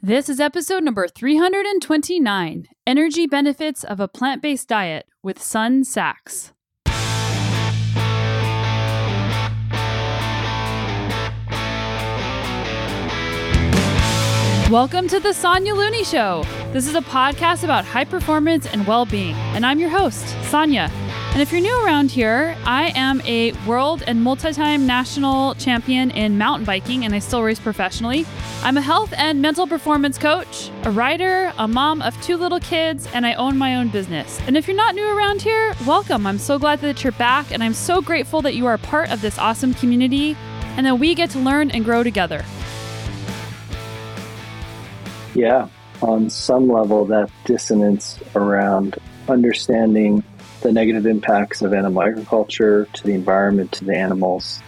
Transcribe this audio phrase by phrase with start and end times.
[0.00, 6.52] This is episode number 329 Energy Benefits of a Plant Based Diet with Sun Sachs.
[14.70, 16.44] Welcome to the Sonya Looney Show.
[16.72, 20.92] This is a podcast about high performance and well being, and I'm your host, Sonya.
[21.30, 26.10] And if you're new around here, I am a world and multi time national champion
[26.10, 28.26] in mountain biking, and I still race professionally.
[28.62, 33.06] I'm a health and mental performance coach, a writer, a mom of two little kids,
[33.14, 34.40] and I own my own business.
[34.48, 36.26] And if you're not new around here, welcome.
[36.26, 39.20] I'm so glad that you're back, and I'm so grateful that you are part of
[39.20, 40.36] this awesome community
[40.76, 42.44] and that we get to learn and grow together.
[45.34, 45.68] Yeah,
[46.02, 48.96] on some level, that dissonance around
[49.28, 50.24] understanding
[50.68, 54.60] the negative impacts of animal agriculture to the environment, to the animals,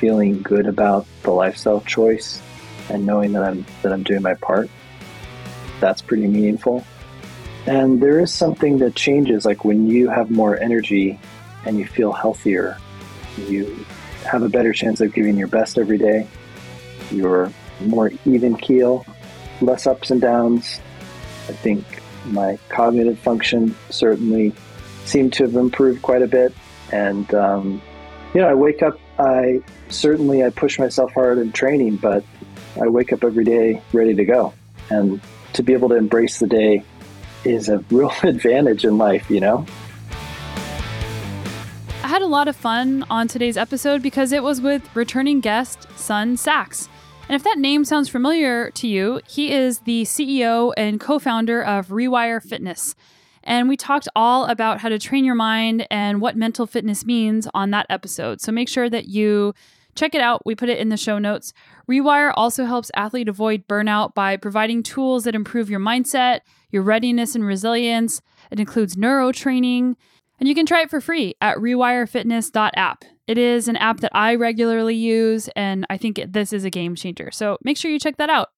[0.00, 2.40] feeling good about the lifestyle choice,
[2.88, 4.70] and knowing that I'm that I'm doing my part.
[5.78, 6.86] That's pretty meaningful.
[7.66, 11.20] And there is something that changes, like when you have more energy
[11.66, 12.78] and you feel healthier,
[13.46, 13.84] you
[14.24, 16.26] have a better chance of giving your best every day.
[17.10, 19.04] You're more even keel
[19.60, 20.80] less ups and downs.
[21.46, 21.84] I think
[22.24, 24.54] my cognitive function certainly
[25.04, 26.54] seemed to have improved quite a bit.
[26.92, 27.82] And, um,
[28.34, 32.24] you know, I wake up, I certainly, I push myself hard in training, but
[32.80, 34.54] I wake up every day ready to go.
[34.90, 35.20] And
[35.54, 36.84] to be able to embrace the day
[37.44, 39.66] is a real advantage in life, you know?
[42.02, 45.86] I had a lot of fun on today's episode because it was with returning guest
[45.96, 46.88] Sun Sachs.
[47.28, 51.62] And if that name sounds familiar to you, he is the CEO and co founder
[51.62, 52.94] of Rewire Fitness.
[53.44, 57.48] And we talked all about how to train your mind and what mental fitness means
[57.54, 58.40] on that episode.
[58.40, 59.54] So make sure that you
[59.94, 60.44] check it out.
[60.46, 61.52] We put it in the show notes.
[61.90, 66.40] Rewire also helps athletes avoid burnout by providing tools that improve your mindset,
[66.70, 68.22] your readiness, and resilience.
[68.50, 69.96] It includes neuro training,
[70.38, 73.04] and you can try it for free at rewirefitness.app.
[73.26, 76.94] It is an app that I regularly use, and I think this is a game
[76.94, 77.30] changer.
[77.30, 78.48] So make sure you check that out.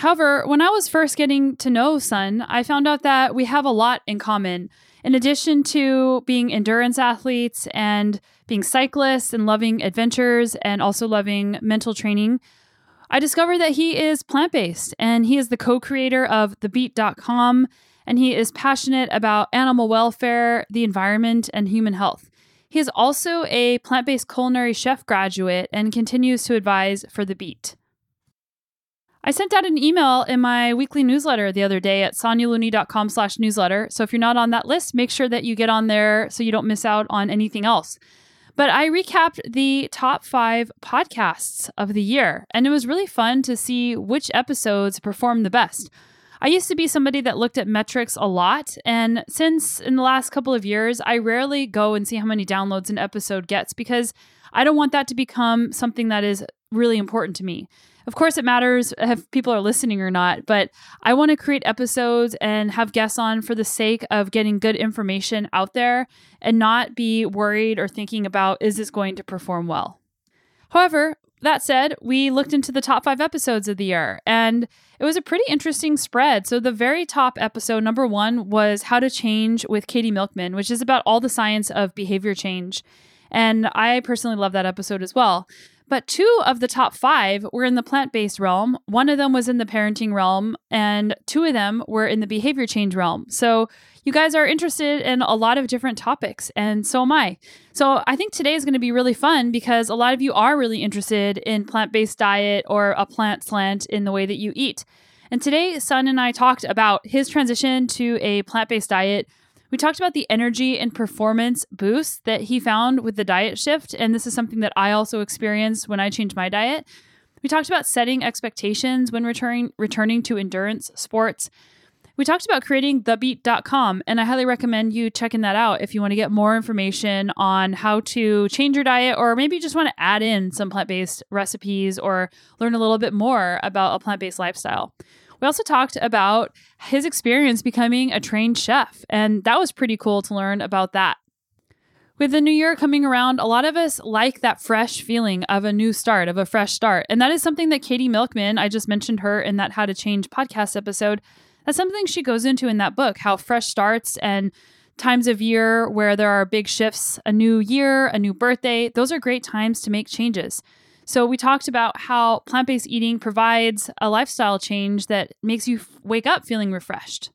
[0.00, 3.66] However, when I was first getting to know Sun, I found out that we have
[3.66, 4.70] a lot in common.
[5.04, 11.58] In addition to being endurance athletes and being cyclists and loving adventures and also loving
[11.60, 12.40] mental training,
[13.10, 17.68] I discovered that he is plant based and he is the co creator of TheBeet.com
[18.06, 22.30] and he is passionate about animal welfare, the environment, and human health.
[22.70, 27.34] He is also a plant based culinary chef graduate and continues to advise for The
[27.34, 27.76] Beet.
[29.22, 33.38] I sent out an email in my weekly newsletter the other day at sonyalooney.com slash
[33.38, 33.86] newsletter.
[33.90, 36.42] So if you're not on that list, make sure that you get on there so
[36.42, 37.98] you don't miss out on anything else.
[38.56, 43.42] But I recapped the top five podcasts of the year, and it was really fun
[43.42, 45.90] to see which episodes performed the best.
[46.42, 48.78] I used to be somebody that looked at metrics a lot.
[48.86, 52.46] And since in the last couple of years, I rarely go and see how many
[52.46, 54.14] downloads an episode gets because
[54.52, 57.68] I don't want that to become something that is really important to me.
[58.06, 60.70] Of course, it matters if people are listening or not, but
[61.02, 64.76] I want to create episodes and have guests on for the sake of getting good
[64.76, 66.06] information out there
[66.40, 70.00] and not be worried or thinking about is this going to perform well.
[70.70, 74.68] However, that said, we looked into the top five episodes of the year and
[74.98, 76.46] it was a pretty interesting spread.
[76.46, 80.70] So, the very top episode, number one, was How to Change with Katie Milkman, which
[80.70, 82.84] is about all the science of behavior change.
[83.30, 85.48] And I personally love that episode as well.
[85.90, 88.78] But two of the top five were in the plant based realm.
[88.86, 92.28] One of them was in the parenting realm, and two of them were in the
[92.28, 93.26] behavior change realm.
[93.28, 93.68] So
[94.04, 97.38] you guys are interested in a lot of different topics, and so am I.
[97.72, 100.32] So I think today is going to be really fun because a lot of you
[100.32, 104.38] are really interested in plant based diet or a plant slant in the way that
[104.38, 104.84] you eat.
[105.32, 109.28] And today, Sun and I talked about his transition to a plant based diet
[109.70, 113.94] we talked about the energy and performance boost that he found with the diet shift.
[113.94, 116.86] And this is something that I also experienced when I changed my diet.
[117.42, 121.50] We talked about setting expectations when returning returning to endurance sports.
[122.16, 126.02] We talked about creating thebeet.com, and I highly recommend you checking that out if you
[126.02, 129.74] want to get more information on how to change your diet or maybe you just
[129.74, 132.28] want to add in some plant based recipes or
[132.58, 134.92] learn a little bit more about a plant based lifestyle.
[135.40, 140.22] We also talked about his experience becoming a trained chef, and that was pretty cool
[140.22, 141.16] to learn about that.
[142.18, 145.64] With the new year coming around, a lot of us like that fresh feeling of
[145.64, 147.06] a new start, of a fresh start.
[147.08, 149.94] And that is something that Katie Milkman, I just mentioned her in that How to
[149.94, 151.22] Change podcast episode,
[151.64, 154.52] that's something she goes into in that book how fresh starts and
[154.98, 159.10] times of year where there are big shifts, a new year, a new birthday, those
[159.10, 160.62] are great times to make changes.
[161.04, 165.80] So, we talked about how plant based eating provides a lifestyle change that makes you
[166.02, 167.30] wake up feeling refreshed.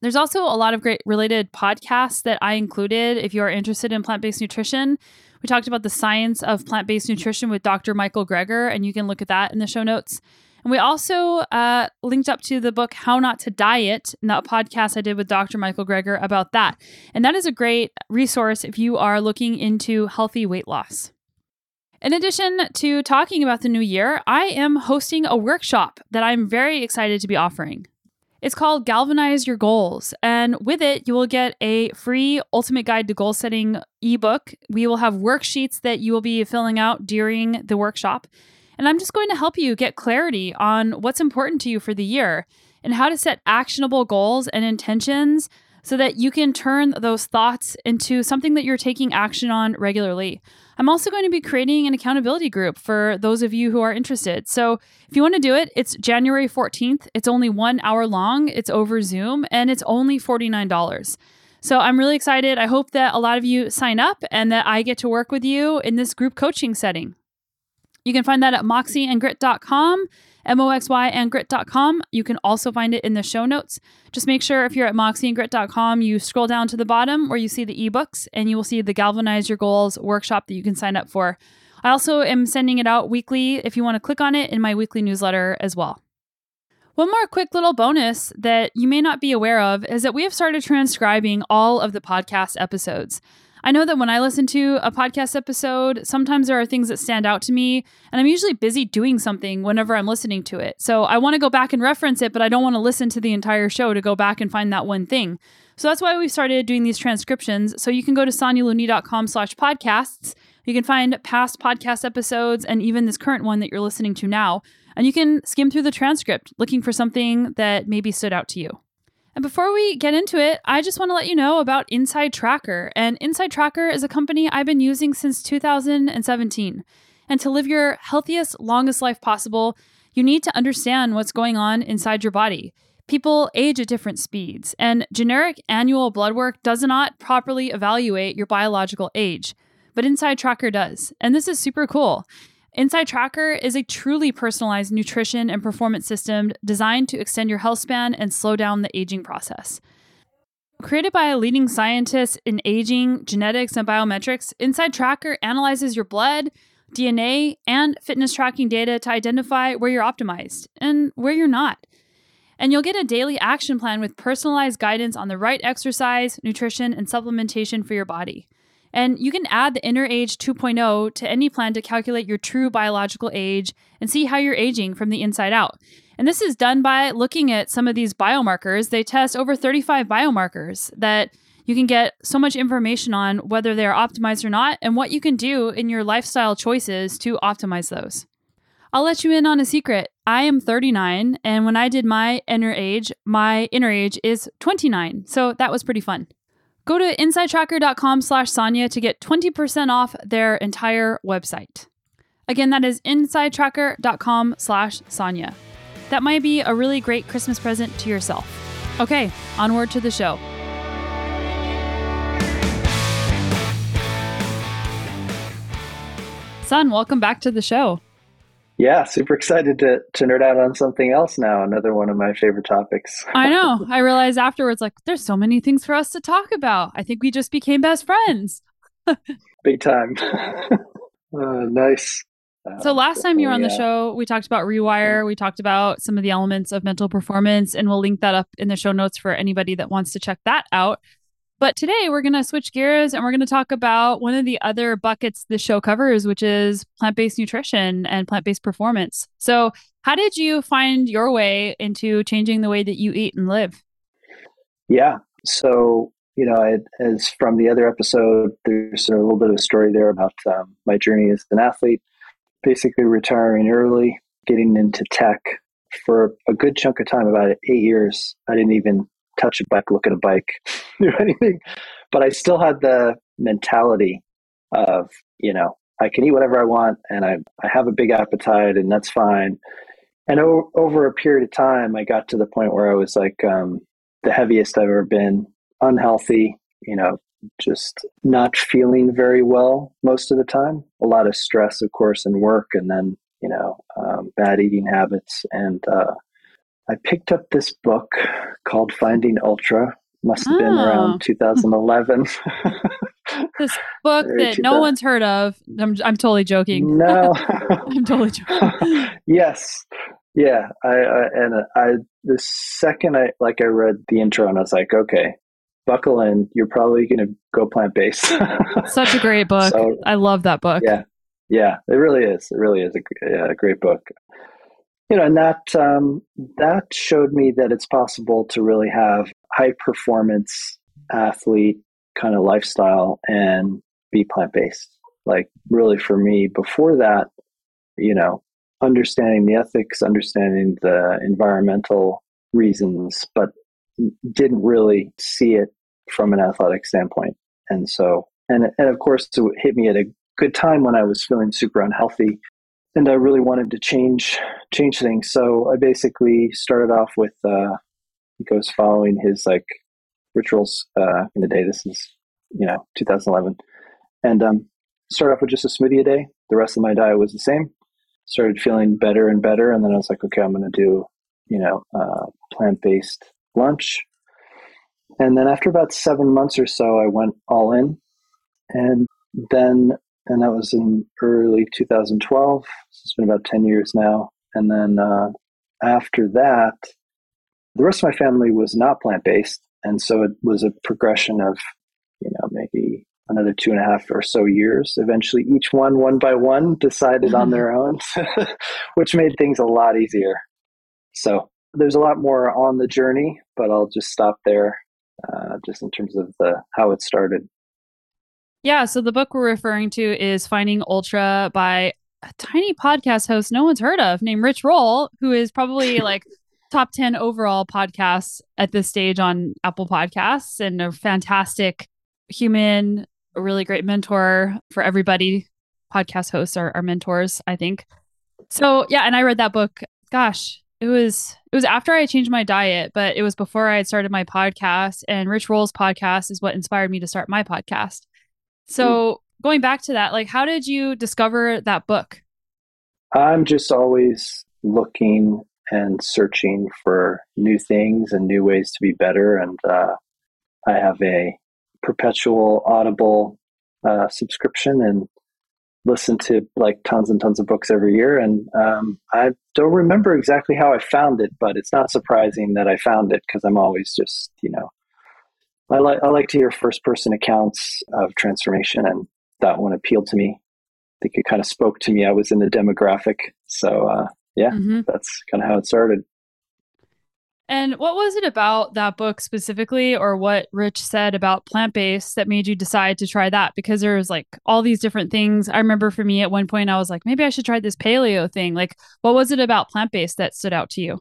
[0.00, 3.92] There's also a lot of great related podcasts that I included if you are interested
[3.92, 4.98] in plant based nutrition.
[5.42, 7.94] We talked about the science of plant based nutrition with Dr.
[7.94, 10.20] Michael Greger, and you can look at that in the show notes.
[10.64, 14.44] And we also uh, linked up to the book How Not to Diet, and that
[14.44, 15.58] podcast I did with Dr.
[15.58, 16.76] Michael Greger about that.
[17.14, 21.12] And that is a great resource if you are looking into healthy weight loss.
[22.02, 26.46] In addition to talking about the new year, I am hosting a workshop that I'm
[26.46, 27.86] very excited to be offering.
[28.42, 33.08] It's called Galvanize Your Goals, and with it, you will get a free Ultimate Guide
[33.08, 34.54] to Goal Setting ebook.
[34.68, 38.26] We will have worksheets that you will be filling out during the workshop.
[38.76, 41.94] And I'm just going to help you get clarity on what's important to you for
[41.94, 42.46] the year
[42.84, 45.48] and how to set actionable goals and intentions
[45.82, 50.42] so that you can turn those thoughts into something that you're taking action on regularly.
[50.78, 53.92] I'm also going to be creating an accountability group for those of you who are
[53.92, 54.46] interested.
[54.46, 54.74] So
[55.08, 57.08] if you want to do it, it's January 14th.
[57.14, 61.16] It's only one hour long, it's over Zoom, and it's only $49.
[61.60, 62.58] So I'm really excited.
[62.58, 65.32] I hope that a lot of you sign up and that I get to work
[65.32, 67.14] with you in this group coaching setting.
[68.04, 70.06] You can find that at moxyandgrit.com,
[70.46, 72.02] M O X Y and grit.com.
[72.12, 73.78] You can also find it in the show notes.
[74.12, 77.48] Just make sure if you're at moxyandgrit.com, you scroll down to the bottom where you
[77.48, 80.74] see the ebooks and you will see the Galvanize Your Goals workshop that you can
[80.74, 81.38] sign up for.
[81.82, 84.60] I also am sending it out weekly if you want to click on it in
[84.60, 86.00] my weekly newsletter as well.
[86.96, 90.22] One more quick little bonus that you may not be aware of is that we
[90.22, 93.20] have started transcribing all of the podcast episodes.
[93.66, 97.00] I know that when I listen to a podcast episode, sometimes there are things that
[97.00, 100.80] stand out to me, and I'm usually busy doing something whenever I'm listening to it.
[100.80, 103.08] So I want to go back and reference it, but I don't want to listen
[103.08, 105.40] to the entire show to go back and find that one thing.
[105.76, 107.74] So that's why we started doing these transcriptions.
[107.82, 110.36] So you can go to sonyalooney.com slash podcasts.
[110.64, 114.28] You can find past podcast episodes and even this current one that you're listening to
[114.28, 114.62] now.
[114.94, 118.60] And you can skim through the transcript looking for something that maybe stood out to
[118.60, 118.78] you.
[119.36, 122.32] And before we get into it, I just want to let you know about Inside
[122.32, 122.90] Tracker.
[122.96, 126.84] And Inside Tracker is a company I've been using since 2017.
[127.28, 129.76] And to live your healthiest, longest life possible,
[130.14, 132.72] you need to understand what's going on inside your body.
[133.08, 138.46] People age at different speeds, and generic annual blood work does not properly evaluate your
[138.46, 139.54] biological age,
[139.94, 141.12] but Inside Tracker does.
[141.20, 142.24] And this is super cool.
[142.76, 147.78] Inside Tracker is a truly personalized nutrition and performance system designed to extend your health
[147.78, 149.80] span and slow down the aging process.
[150.82, 156.50] Created by a leading scientist in aging, genetics, and biometrics, Inside Tracker analyzes your blood,
[156.94, 161.86] DNA, and fitness tracking data to identify where you're optimized and where you're not.
[162.58, 166.92] And you'll get a daily action plan with personalized guidance on the right exercise, nutrition,
[166.92, 168.48] and supplementation for your body.
[168.96, 172.70] And you can add the Inner Age 2.0 to any plan to calculate your true
[172.70, 175.78] biological age and see how you're aging from the inside out.
[176.16, 178.88] And this is done by looking at some of these biomarkers.
[178.88, 183.92] They test over 35 biomarkers that you can get so much information on whether they're
[183.92, 188.26] optimized or not and what you can do in your lifestyle choices to optimize those.
[188.94, 190.08] I'll let you in on a secret.
[190.26, 195.24] I am 39, and when I did my inner age, my inner age is 29.
[195.26, 196.28] So that was pretty fun.
[196.86, 201.88] Go to insidetracker.com slash Sonya to get 20% off their entire website.
[202.46, 205.52] Again, that is insidetracker.com slash Sonya.
[206.10, 208.46] That might be a really great Christmas present to yourself.
[209.00, 210.38] Okay, onward to the show.
[216.62, 218.00] Sun, welcome back to the show.
[218.78, 221.62] Yeah, super excited to to nerd out on something else now.
[221.62, 223.24] Another one of my favorite topics.
[223.34, 223.86] I know.
[223.90, 226.92] I realized afterwards, like, there's so many things for us to talk about.
[226.94, 228.62] I think we just became best friends.
[229.64, 230.14] Big time.
[230.72, 230.76] uh,
[231.32, 232.22] nice.
[232.80, 235.24] So last time you were on the show, we talked about Rewire.
[235.24, 238.48] We talked about some of the elements of mental performance, and we'll link that up
[238.58, 241.00] in the show notes for anybody that wants to check that out.
[241.58, 244.44] But today we're going to switch gears and we're going to talk about one of
[244.44, 249.26] the other buckets the show covers, which is plant based nutrition and plant based performance.
[249.38, 249.72] So,
[250.02, 253.82] how did you find your way into changing the way that you eat and live?
[254.88, 255.18] Yeah.
[255.46, 259.62] So, you know, I, as from the other episode, there's a little bit of a
[259.62, 262.02] story there about um, my journey as an athlete,
[262.62, 265.40] basically retiring early, getting into tech
[266.04, 268.36] for a good chunk of time, about eight years.
[268.46, 269.08] I didn't even
[269.40, 270.48] touch a bike, look at a bike,
[271.00, 271.58] do anything.
[272.12, 274.22] But I still had the mentality
[274.74, 278.10] of, you know, I can eat whatever I want and I, I have a big
[278.10, 279.58] appetite and that's fine.
[280.28, 283.16] And o- over a period of time, I got to the point where I was
[283.16, 283.80] like um,
[284.22, 285.46] the heaviest I've ever been,
[285.80, 287.18] unhealthy, you know,
[287.60, 290.84] just not feeling very well most of the time.
[291.02, 294.86] A lot of stress, of course, in work, and then you know um, bad eating
[294.86, 295.44] habits.
[295.52, 296.14] And uh,
[296.88, 298.12] I picked up this book
[298.66, 299.94] called Finding Ultra.
[300.22, 300.84] Must have been Oh.
[300.84, 302.26] around 2011.
[303.58, 305.56] This book that no one's heard of.
[305.80, 306.96] I'm, I'm totally joking.
[306.98, 307.32] no.
[307.34, 309.06] I'm totally joking.
[309.26, 309.84] yes.
[310.34, 310.68] Yeah.
[310.84, 311.86] I, I and I
[312.22, 315.34] the second I like I read the intro and I was like, okay,
[315.86, 316.48] buckle in.
[316.54, 318.26] You're probably going to go plant based.
[318.86, 319.72] Such a great book.
[319.72, 320.82] So- I love that book.
[320.86, 321.02] Yeah.
[321.48, 322.48] Yeah, it really is.
[322.52, 324.02] It really is a, yeah, a great book.
[325.08, 326.22] You know, and that um,
[326.56, 330.78] that showed me that it's possible to really have high performance
[331.12, 331.78] athlete
[332.20, 334.98] kind of lifestyle and be plant based.
[335.24, 337.28] Like really, for me, before that,
[337.96, 338.42] you know,
[338.82, 342.22] understanding the ethics, understanding the environmental
[342.52, 343.50] reasons, but
[344.32, 345.68] didn't really see it
[346.10, 347.36] from an athletic standpoint.
[347.68, 350.04] And so, and and of course, it hit me at a
[350.36, 352.38] good time when I was feeling super unhealthy,
[352.96, 354.38] and I really wanted to change
[354.72, 355.30] change things.
[355.30, 357.76] So I basically started off with uh,
[358.48, 359.66] goes following his like
[360.34, 361.62] rituals uh, in the day.
[361.62, 362.16] This is
[362.50, 363.56] you know 2011,
[364.24, 364.66] and um,
[365.12, 366.26] started off with just a smoothie a day.
[366.50, 367.70] The rest of my diet was the same.
[368.24, 371.04] Started feeling better and better, and then I was like, okay, I'm going to do
[371.48, 374.02] you know uh, plant based lunch.
[375.18, 377.98] And then after about seven months or so, I went all in,
[378.70, 379.06] and
[379.50, 379.92] then
[380.28, 382.64] and that was in early 2012.
[382.64, 384.30] So it's been about 10 years now.
[384.54, 385.28] And then uh,
[385.82, 386.74] after that,
[387.74, 389.60] the rest of my family was not plant based.
[389.84, 391.58] And so it was a progression of,
[392.20, 394.94] you know, maybe another two and a half or so years.
[394.96, 397.98] Eventually, each one, one by one, decided on their own,
[398.94, 400.34] which made things a lot easier.
[401.14, 404.78] So there's a lot more on the journey, but I'll just stop there,
[405.28, 407.48] uh, just in terms of the how it started.
[408.66, 411.92] Yeah, so the book we're referring to is Finding Ultra by
[412.24, 416.24] a tiny podcast host no one's heard of named Rich Roll, who is probably like
[416.72, 421.86] top 10 overall podcasts at this stage on Apple Podcasts and a fantastic
[422.26, 423.06] human,
[423.36, 425.46] a really great mentor for everybody.
[425.94, 427.86] Podcast hosts are, are mentors, I think.
[428.50, 429.78] So, yeah, and I read that book.
[430.10, 433.76] Gosh, it was it was after I changed my diet, but it was before I
[433.76, 437.44] had started my podcast and Rich Roll's podcast is what inspired me to start my
[437.44, 438.00] podcast.
[438.66, 442.22] So going back to that, like how did you discover that book?
[443.14, 449.36] I'm just always looking and searching for new things and new ways to be better.
[449.36, 449.94] And uh,
[450.66, 451.36] I have a
[451.82, 453.38] perpetual Audible
[453.88, 455.08] uh, subscription and
[455.84, 458.18] listen to like tons and tons of books every year.
[458.18, 462.66] And um, I don't remember exactly how I found it, but it's not surprising that
[462.66, 464.70] I found it because I'm always just, you know,
[465.70, 469.06] I like I like to hear first person accounts of transformation, and
[469.40, 470.38] that one appealed to me.
[470.38, 472.06] I think it kind of spoke to me.
[472.06, 474.06] I was in the demographic, so uh,
[474.36, 474.84] yeah, Mhm.
[474.86, 476.04] that's kind of how it started.
[477.48, 482.16] And what was it about that book specifically, or what Rich said about plant based
[482.16, 483.52] that made you decide to try that?
[483.54, 485.48] Because there was like all these different things.
[485.48, 487.76] I remember for me at one point, I was like, maybe I should try this
[487.76, 488.54] paleo thing.
[488.54, 491.00] Like, what was it about plant based that stood out to you?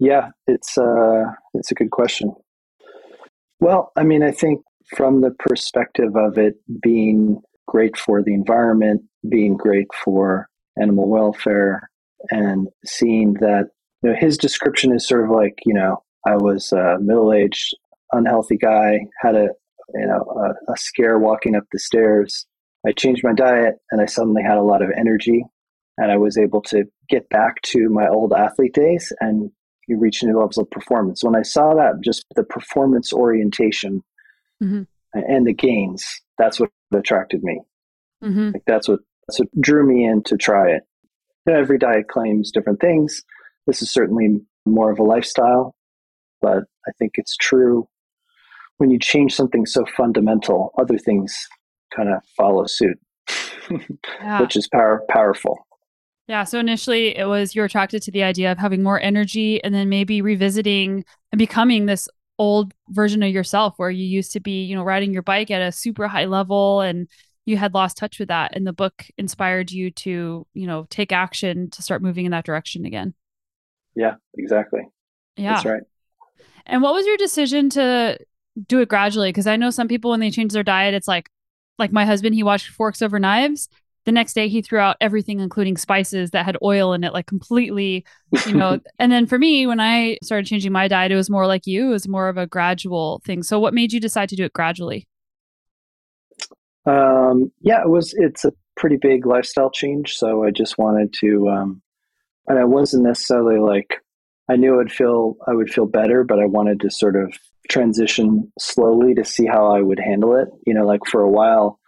[0.00, 2.34] Yeah, it's uh, it's a good question.
[3.60, 4.62] Well, I mean, I think
[4.96, 10.48] from the perspective of it being great for the environment, being great for
[10.80, 11.90] animal welfare,
[12.30, 13.66] and seeing that
[14.02, 17.76] you know his description is sort of like you know I was a middle aged,
[18.12, 19.48] unhealthy guy, had a
[19.94, 22.46] you know a, a scare walking up the stairs.
[22.86, 25.44] I changed my diet, and I suddenly had a lot of energy,
[25.98, 29.50] and I was able to get back to my old athlete days and
[29.90, 31.22] you reach new levels of performance.
[31.24, 34.02] When I saw that, just the performance orientation
[34.62, 34.86] Mhm.
[35.12, 36.04] and the gains,
[36.38, 37.60] that's what attracted me.
[38.22, 38.50] Mm-hmm.
[38.52, 40.82] Like that's what that's what drew me in to try it.
[41.48, 43.22] Every diet claims different things.
[43.66, 45.74] This is certainly more of a lifestyle,
[46.40, 47.88] but I think it's true
[48.78, 51.34] when you change something so fundamental, other things
[51.94, 52.98] kind of follow suit,
[54.20, 54.40] Yeah.
[54.40, 55.66] which is power powerful.
[56.30, 56.44] Yeah.
[56.44, 59.88] So initially it was you're attracted to the idea of having more energy and then
[59.88, 62.08] maybe revisiting and becoming this
[62.38, 65.60] old version of yourself where you used to be, you know, riding your bike at
[65.60, 67.08] a super high level and
[67.46, 68.54] you had lost touch with that.
[68.54, 72.44] And the book inspired you to, you know, take action to start moving in that
[72.44, 73.12] direction again.
[73.96, 74.82] Yeah, exactly.
[75.36, 75.54] Yeah.
[75.54, 75.82] That's right.
[76.64, 78.20] And what was your decision to
[78.68, 79.30] do it gradually?
[79.30, 81.28] Because I know some people when they change their diet, it's like
[81.76, 83.68] like my husband, he watched Forks Over Knives.
[84.10, 87.26] The next day he threw out everything including spices that had oil in it like
[87.26, 88.04] completely
[88.44, 88.80] you know.
[88.98, 91.90] And then for me when i started changing my diet it was more like you
[91.90, 93.44] it was more of a gradual thing.
[93.44, 95.06] So what made you decide to do it gradually?
[96.86, 100.16] Um, yeah it was it's a pretty big lifestyle change.
[100.16, 101.82] So i just wanted to um,
[102.48, 104.02] and i wasn't necessarily like
[104.48, 107.32] i knew i'd feel i would feel better but i wanted to sort of
[107.70, 110.48] transition slowly to see how i would handle it.
[110.66, 111.79] You know like for a while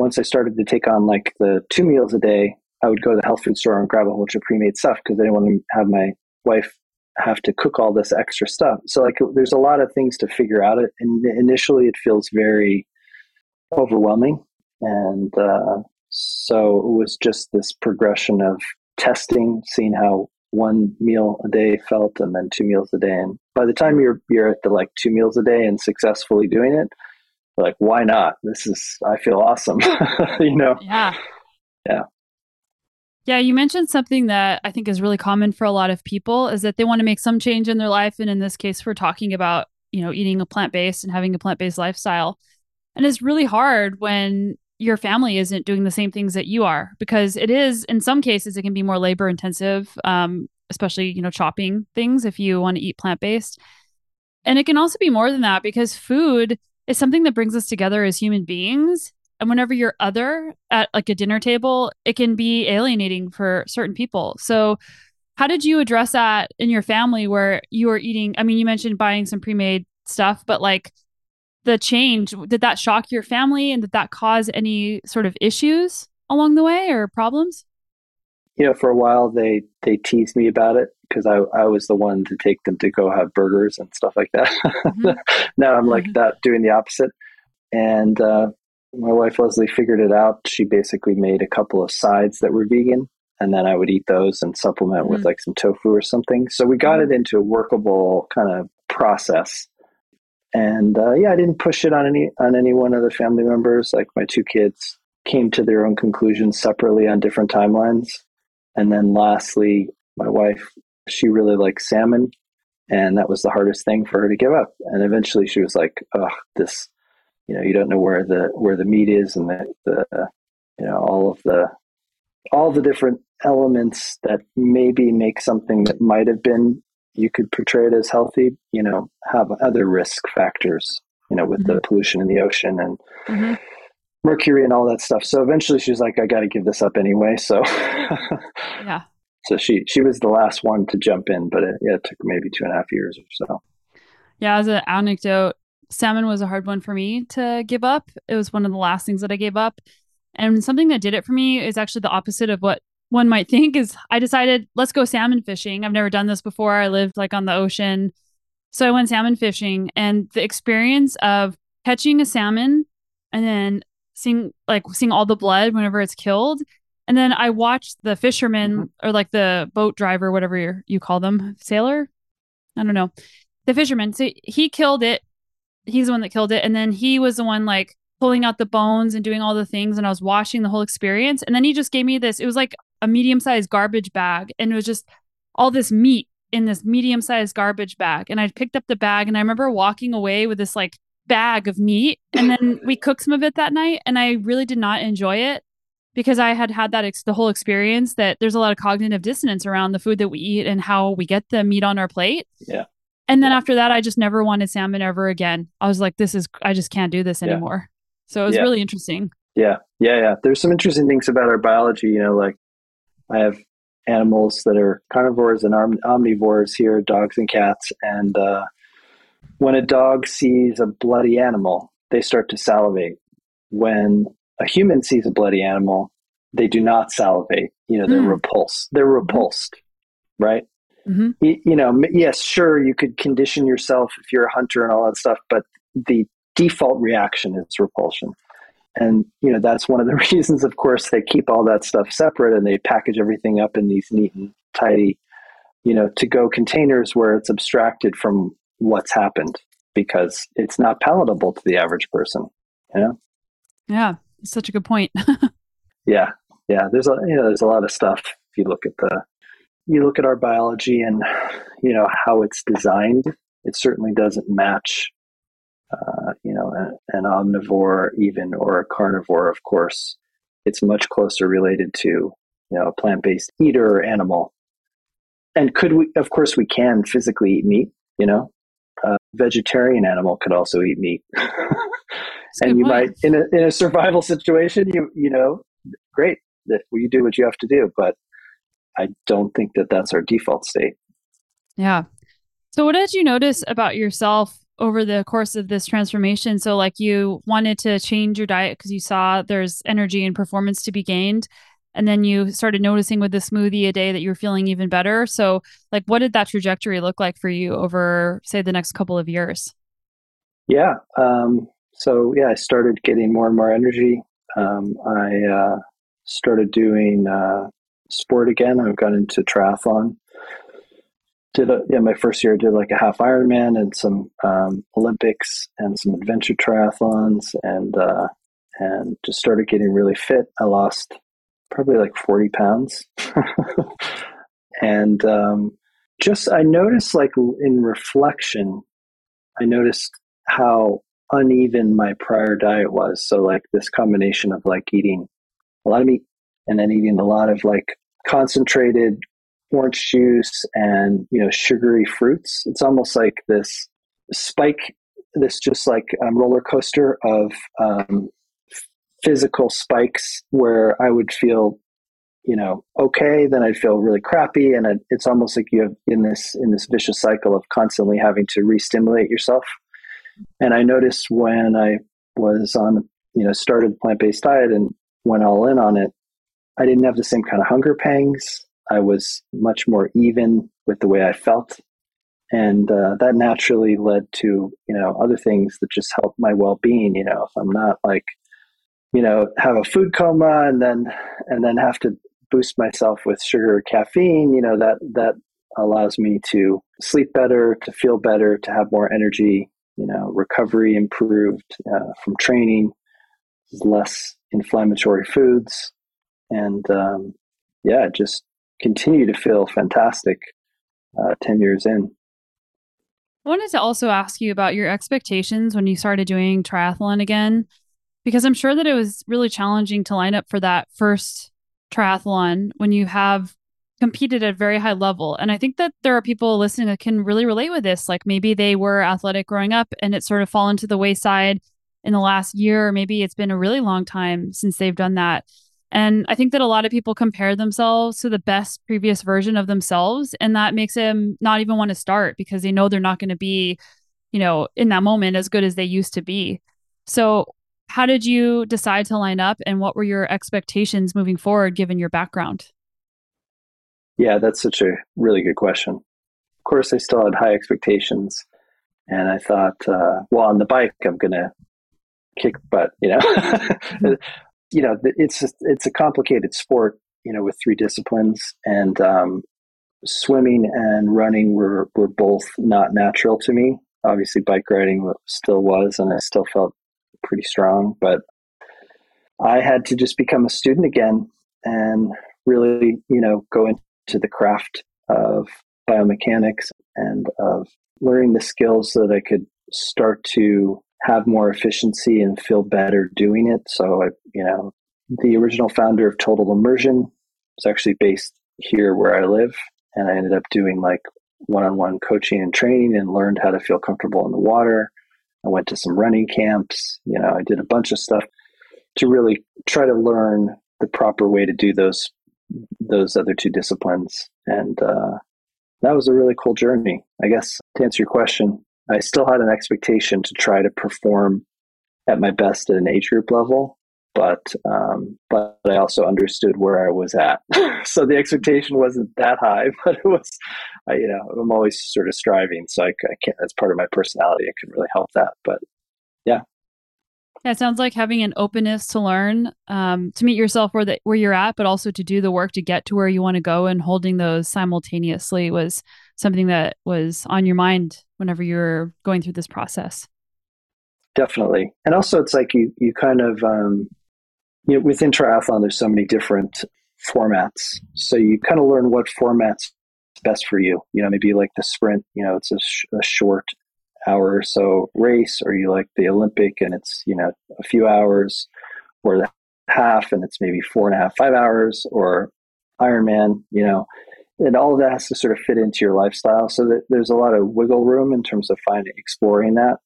[0.00, 3.10] once I started to take on like the two meals a day, I would go
[3.10, 5.24] to the health food store and grab a whole bunch of pre-made stuff because I
[5.24, 6.12] didn't want to have my
[6.44, 6.74] wife
[7.18, 8.78] have to cook all this extra stuff.
[8.86, 10.78] So like there's a lot of things to figure out.
[10.78, 12.86] It and initially it feels very
[13.76, 14.42] overwhelming,
[14.80, 18.60] and uh, so it was just this progression of
[18.96, 23.12] testing, seeing how one meal a day felt, and then two meals a day.
[23.12, 26.46] And by the time you're you're at the like two meals a day and successfully
[26.46, 26.88] doing it,
[27.62, 28.34] like why not?
[28.42, 29.78] This is i feel awesome
[30.40, 30.76] you know?
[30.80, 31.14] Yeah.
[31.88, 32.02] Yeah.
[33.24, 36.48] Yeah you mentioned something that i think is really common for a lot of people
[36.48, 38.84] is that they want to make some change in their life and in this case
[38.84, 42.38] we're talking about you know eating a plant-based and having a plant-based lifestyle.
[42.96, 46.92] And it's really hard when your family isn't doing the same things that you are
[46.98, 51.22] because it is in some cases it can be more labor intensive um, especially you
[51.22, 53.58] know chopping things if you want to eat plant-based.
[54.44, 56.58] And it can also be more than that because food
[56.90, 59.12] is something that brings us together as human beings.
[59.38, 63.94] And whenever you're other at like a dinner table, it can be alienating for certain
[63.94, 64.36] people.
[64.38, 64.78] So,
[65.36, 68.34] how did you address that in your family where you were eating?
[68.36, 70.92] I mean, you mentioned buying some pre made stuff, but like
[71.64, 76.08] the change, did that shock your family and did that cause any sort of issues
[76.28, 77.64] along the way or problems?
[78.56, 81.86] You know, for a while they they teased me about it because I, I was
[81.86, 84.50] the one to take them to go have burgers and stuff like that.
[84.64, 85.10] Mm-hmm.
[85.56, 86.12] now I'm like mm-hmm.
[86.12, 87.10] that, doing the opposite.
[87.72, 88.48] And uh,
[88.94, 90.40] my wife Leslie figured it out.
[90.46, 93.08] She basically made a couple of sides that were vegan,
[93.40, 95.12] and then I would eat those and supplement mm-hmm.
[95.12, 96.48] with like some tofu or something.
[96.48, 97.12] So we got mm-hmm.
[97.12, 99.66] it into a workable kind of process.
[100.52, 103.44] And uh, yeah, I didn't push it on any on any one of the family
[103.44, 103.92] members.
[103.92, 108.08] Like my two kids came to their own conclusions separately on different timelines.
[108.76, 110.68] And then lastly, my wife
[111.10, 112.30] she really likes salmon,
[112.88, 114.74] and that was the hardest thing for her to give up.
[114.80, 116.88] And eventually, she was like, "Oh, this,
[117.46, 120.28] you know, you don't know where the where the meat is, and the, the
[120.78, 121.68] you know, all of the
[122.52, 126.82] all the different elements that maybe make something that might have been
[127.14, 131.60] you could portray it as healthy, you know, have other risk factors, you know, with
[131.60, 131.74] mm-hmm.
[131.74, 133.54] the pollution in the ocean and." Mm-hmm
[134.24, 135.24] mercury and all that stuff.
[135.24, 137.36] So eventually she was like, I got to give this up anyway.
[137.36, 137.62] So
[138.84, 139.02] yeah,
[139.46, 142.18] so she she was the last one to jump in, but it, yeah, it took
[142.22, 143.62] maybe two and a half years or so.
[144.38, 145.54] Yeah, as an anecdote,
[145.90, 148.10] salmon was a hard one for me to give up.
[148.28, 149.80] It was one of the last things that I gave up.
[150.34, 153.48] And something that did it for me is actually the opposite of what one might
[153.48, 155.84] think is I decided, let's go salmon fishing.
[155.84, 156.74] I've never done this before.
[156.74, 158.12] I lived like on the ocean.
[158.70, 162.86] So I went salmon fishing and the experience of catching a salmon
[163.32, 163.82] and then
[164.14, 166.62] seeing like seeing all the blood whenever it's killed
[167.10, 169.08] and then I watched the fisherman mm-hmm.
[169.08, 172.08] or like the boat driver, whatever you call them, sailor.
[172.76, 173.10] I don't know.
[173.66, 174.12] The fisherman.
[174.12, 175.20] So he killed it.
[175.86, 176.62] He's the one that killed it.
[176.62, 179.66] And then he was the one like pulling out the bones and doing all the
[179.66, 179.98] things.
[179.98, 181.42] And I was watching the whole experience.
[181.42, 182.38] And then he just gave me this.
[182.38, 184.52] It was like a medium sized garbage bag.
[184.60, 185.08] And it was just
[185.56, 188.26] all this meat in this medium sized garbage bag.
[188.30, 190.96] And I picked up the bag and I remember walking away with this like
[191.26, 192.20] bag of meat.
[192.34, 194.00] And then we cooked some of it that night.
[194.06, 195.64] And I really did not enjoy it
[196.14, 199.22] because I had had that ex- the whole experience that there's a lot of cognitive
[199.22, 202.08] dissonance around the food that we eat and how we get the meat on our
[202.08, 202.46] plate.
[202.60, 202.84] Yeah.
[203.28, 203.58] And then yeah.
[203.58, 205.68] after that, I just never wanted salmon ever again.
[205.80, 207.86] I was like, this is, I just can't do this anymore.
[207.88, 207.96] Yeah.
[208.26, 208.62] So it was yeah.
[208.62, 209.30] really interesting.
[209.54, 209.76] Yeah.
[210.00, 210.16] Yeah.
[210.16, 210.34] Yeah.
[210.42, 212.08] There's some interesting things about our biology.
[212.08, 212.56] You know, like
[213.30, 213.58] I have
[214.06, 217.92] animals that are carnivores and omnivores here, dogs and cats.
[218.02, 218.64] And uh,
[219.58, 223.18] when a dog sees a bloody animal, they start to salivate.
[223.70, 224.26] When
[224.60, 226.10] a human sees a bloody animal,
[226.52, 227.72] they do not salivate.
[227.88, 228.28] You know, they're mm.
[228.28, 228.88] repulsed.
[228.92, 229.26] They're mm-hmm.
[229.26, 229.76] repulsed,
[230.38, 230.64] right?
[231.08, 231.44] Mm-hmm.
[231.44, 235.06] You, you know, yes, sure, you could condition yourself if you're a hunter and all
[235.06, 238.32] that stuff, but the default reaction is repulsion.
[238.96, 242.12] And, you know, that's one of the reasons, of course, they keep all that stuff
[242.12, 245.18] separate and they package everything up in these neat and tidy,
[245.84, 249.60] you know, to go containers where it's abstracted from what's happened
[249.94, 252.46] because it's not palatable to the average person,
[252.94, 253.18] you know?
[253.88, 255.12] Yeah such a good point.
[256.06, 256.30] yeah,
[256.68, 256.88] yeah.
[256.90, 258.20] There's a you know there's a lot of stuff.
[258.20, 259.22] If you look at the
[259.86, 261.22] you look at our biology and
[261.82, 263.24] you know how it's designed,
[263.64, 265.10] it certainly doesn't match.
[265.92, 270.16] Uh, you know, an, an omnivore even or a carnivore, of course.
[270.64, 272.32] it's much closer related to
[272.70, 274.52] you know a plant-based eater or animal
[275.54, 278.50] and could we of course we can physically eat meat you know
[279.04, 281.22] a vegetarian animal could also eat meat
[282.62, 283.08] and you point.
[283.08, 285.62] might in a, in a survival situation you you know
[286.12, 288.14] great that you do what you have to do but
[288.98, 290.94] i don't think that that's our default state.
[291.76, 292.04] Yeah.
[292.72, 296.58] So what did you notice about yourself over the course of this transformation?
[296.58, 300.82] So like you wanted to change your diet because you saw there's energy and performance
[300.82, 301.48] to be gained
[301.94, 304.88] and then you started noticing with the smoothie a day that you were feeling even
[304.88, 305.26] better.
[305.26, 309.18] So like what did that trajectory look like for you over say the next couple
[309.18, 309.74] of years?
[310.68, 314.22] Yeah um, so yeah i started getting more and more energy
[314.56, 315.76] um, i uh,
[316.24, 317.68] started doing uh,
[318.10, 320.16] sport again i've got into triathlon
[321.52, 324.84] did a, yeah my first year I did like a half Ironman and some um,
[324.96, 328.28] Olympics and some adventure triathlons and uh,
[328.80, 330.46] and just started getting really fit.
[330.58, 331.14] I lost
[331.70, 333.04] probably like 40 pounds.
[334.82, 335.76] and um,
[336.20, 338.82] just, I noticed like in reflection,
[339.60, 340.10] I noticed
[340.48, 341.00] how
[341.32, 343.26] uneven my prior diet was.
[343.26, 345.28] So, like this combination of like eating
[345.86, 346.22] a lot of meat
[346.66, 349.18] and then eating a lot of like concentrated
[349.70, 352.64] orange juice and, you know, sugary fruits.
[352.66, 353.88] It's almost like this
[354.32, 354.96] spike,
[355.34, 358.28] this just like um, roller coaster of um,
[359.22, 361.78] physical spikes where I would feel,
[362.44, 366.22] you know, okay, then I'd feel really crappy, and it's almost like you have in
[366.22, 369.64] this in this vicious cycle of constantly having to re-stimulate yourself.
[370.60, 371.98] And I noticed when I
[372.36, 374.90] was on, you know, started plant based diet and
[375.24, 376.10] went all in on it,
[376.78, 378.64] I didn't have the same kind of hunger pangs.
[378.90, 381.78] I was much more even with the way I felt.
[382.52, 386.80] And uh, that naturally led to, you know, other things that just help my well
[386.82, 387.14] being.
[387.14, 388.24] You know, if I'm not like
[389.12, 391.06] you know, have a food coma and then
[391.48, 392.16] and then have to
[392.50, 395.34] boost myself with sugar or caffeine, you know, that that
[395.76, 399.68] allows me to sleep better, to feel better, to have more energy,
[400.00, 402.90] you know, recovery improved uh, from training,
[403.82, 405.92] less inflammatory foods,
[406.48, 407.34] and um,
[407.84, 408.42] yeah, just
[408.80, 410.38] continue to feel fantastic
[411.18, 412.10] uh, 10 years in.
[413.44, 417.66] I wanted to also ask you about your expectations when you started doing triathlon again
[418.24, 421.50] because I'm sure that it was really challenging to line up for that first
[421.92, 423.54] triathlon when you have
[424.00, 425.36] competed at a very high level.
[425.36, 428.08] And I think that there are people listening that can really relate with this.
[428.08, 431.60] Like maybe they were athletic growing up and it's sort of fallen to the wayside
[432.04, 435.44] in the last year, maybe it's been a really long time since they've done that.
[435.92, 439.56] And I think that a lot of people compare themselves to the best previous version
[439.56, 440.34] of themselves.
[440.40, 443.30] And that makes them not even want to start because they know they're not going
[443.30, 443.76] to be,
[444.30, 446.60] you know, in that moment as good as they used to be.
[447.06, 447.46] So,
[447.88, 451.98] how did you decide to line up and what were your expectations moving forward given
[451.98, 452.68] your background?
[454.20, 455.94] Yeah, that's such a really good question.
[455.94, 458.44] Of course, I still had high expectations.
[459.08, 461.50] And I thought, uh, well, on the bike, I'm going to
[462.38, 463.18] kick butt, you know?
[464.72, 468.54] you know, it's, just, it's a complicated sport, you know, with three disciplines.
[468.66, 469.40] And um,
[470.04, 473.78] swimming and running were, were both not natural to me.
[474.04, 476.74] Obviously, bike riding still was, and I still felt
[477.22, 477.94] pretty strong.
[478.02, 478.20] But
[479.42, 481.30] I had to just become a student again
[481.64, 482.12] and
[482.44, 483.80] really, you know, go into
[484.18, 485.48] the craft of
[485.88, 487.68] biomechanics and of
[488.00, 493.10] learning the skills so that I could start to have more efficiency and feel better
[493.14, 493.62] doing it.
[493.68, 494.72] So, I, you know,
[495.08, 497.06] the original founder of Total Immersion
[497.56, 499.54] was actually based here where I live.
[499.94, 501.00] And I ended up doing like
[501.46, 504.90] one on one coaching and training and learned how to feel comfortable in the water.
[505.44, 507.00] I went to some running camps.
[507.04, 508.24] You know, I did a bunch of stuff
[508.96, 512.10] to really try to learn the proper way to do those
[512.80, 515.18] those other two disciplines, and uh,
[515.82, 517.04] that was a really cool journey.
[517.22, 521.44] I guess to answer your question, I still had an expectation to try to perform
[522.08, 523.78] at my best at an age group level,
[524.14, 527.40] but um, but I also understood where I was at.
[527.86, 530.28] so the expectation wasn't that high, but it was,
[530.88, 532.66] I, you know, I'm always sort of striving.
[532.68, 533.36] So I, I can't.
[533.38, 534.44] That's part of my personality.
[534.48, 535.32] I can really help that.
[535.44, 535.58] But.
[537.44, 541.00] Yeah, it sounds like having an openness to learn, um, to meet yourself where that
[541.04, 543.36] where you're at, but also to do the work to get to where you want
[543.36, 545.82] to go, and holding those simultaneously was
[546.16, 550.06] something that was on your mind whenever you were going through this process.
[551.14, 553.88] Definitely, and also it's like you you kind of um,
[554.66, 556.64] you know, within triathlon, there's so many different
[557.08, 557.80] formats.
[557.94, 559.72] So you kind of learn what format's
[560.22, 560.80] best for you.
[560.92, 563.46] You know, maybe like the sprint, you know, it's a, sh- a short
[564.06, 567.86] hour or so race, or you like the Olympic and it's, you know, a few
[567.86, 568.48] hours,
[569.02, 569.30] or the
[569.68, 572.30] half and it's maybe four and a half, five hours, or
[572.80, 573.86] Ironman, you know,
[574.40, 576.48] and all of that has to sort of fit into your lifestyle.
[576.48, 579.76] So that there's a lot of wiggle room in terms of finding, exploring that.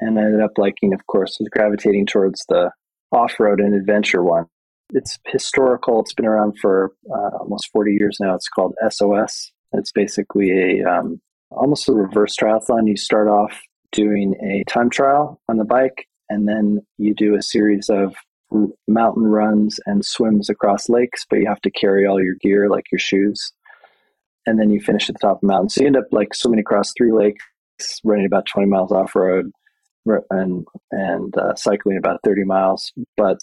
[0.00, 2.70] And I ended up liking, of course, gravitating towards the
[3.12, 4.46] off road and adventure one.
[4.92, 6.00] It's historical.
[6.00, 8.34] It's been around for uh, almost 40 years now.
[8.34, 9.50] It's called SOS.
[9.72, 11.20] It's basically a um,
[11.56, 12.88] almost a reverse triathlon.
[12.88, 13.60] You start off
[13.92, 18.14] doing a time trial on the bike, and then you do a series of
[18.86, 22.84] mountain runs and swims across lakes, but you have to carry all your gear, like
[22.92, 23.52] your shoes.
[24.46, 25.70] And then you finish at the top of the mountain.
[25.70, 27.42] So you end up like swimming across three lakes,
[28.04, 29.50] running about 20 miles off road,
[30.30, 32.92] and and uh, cycling about 30 miles.
[33.16, 33.38] But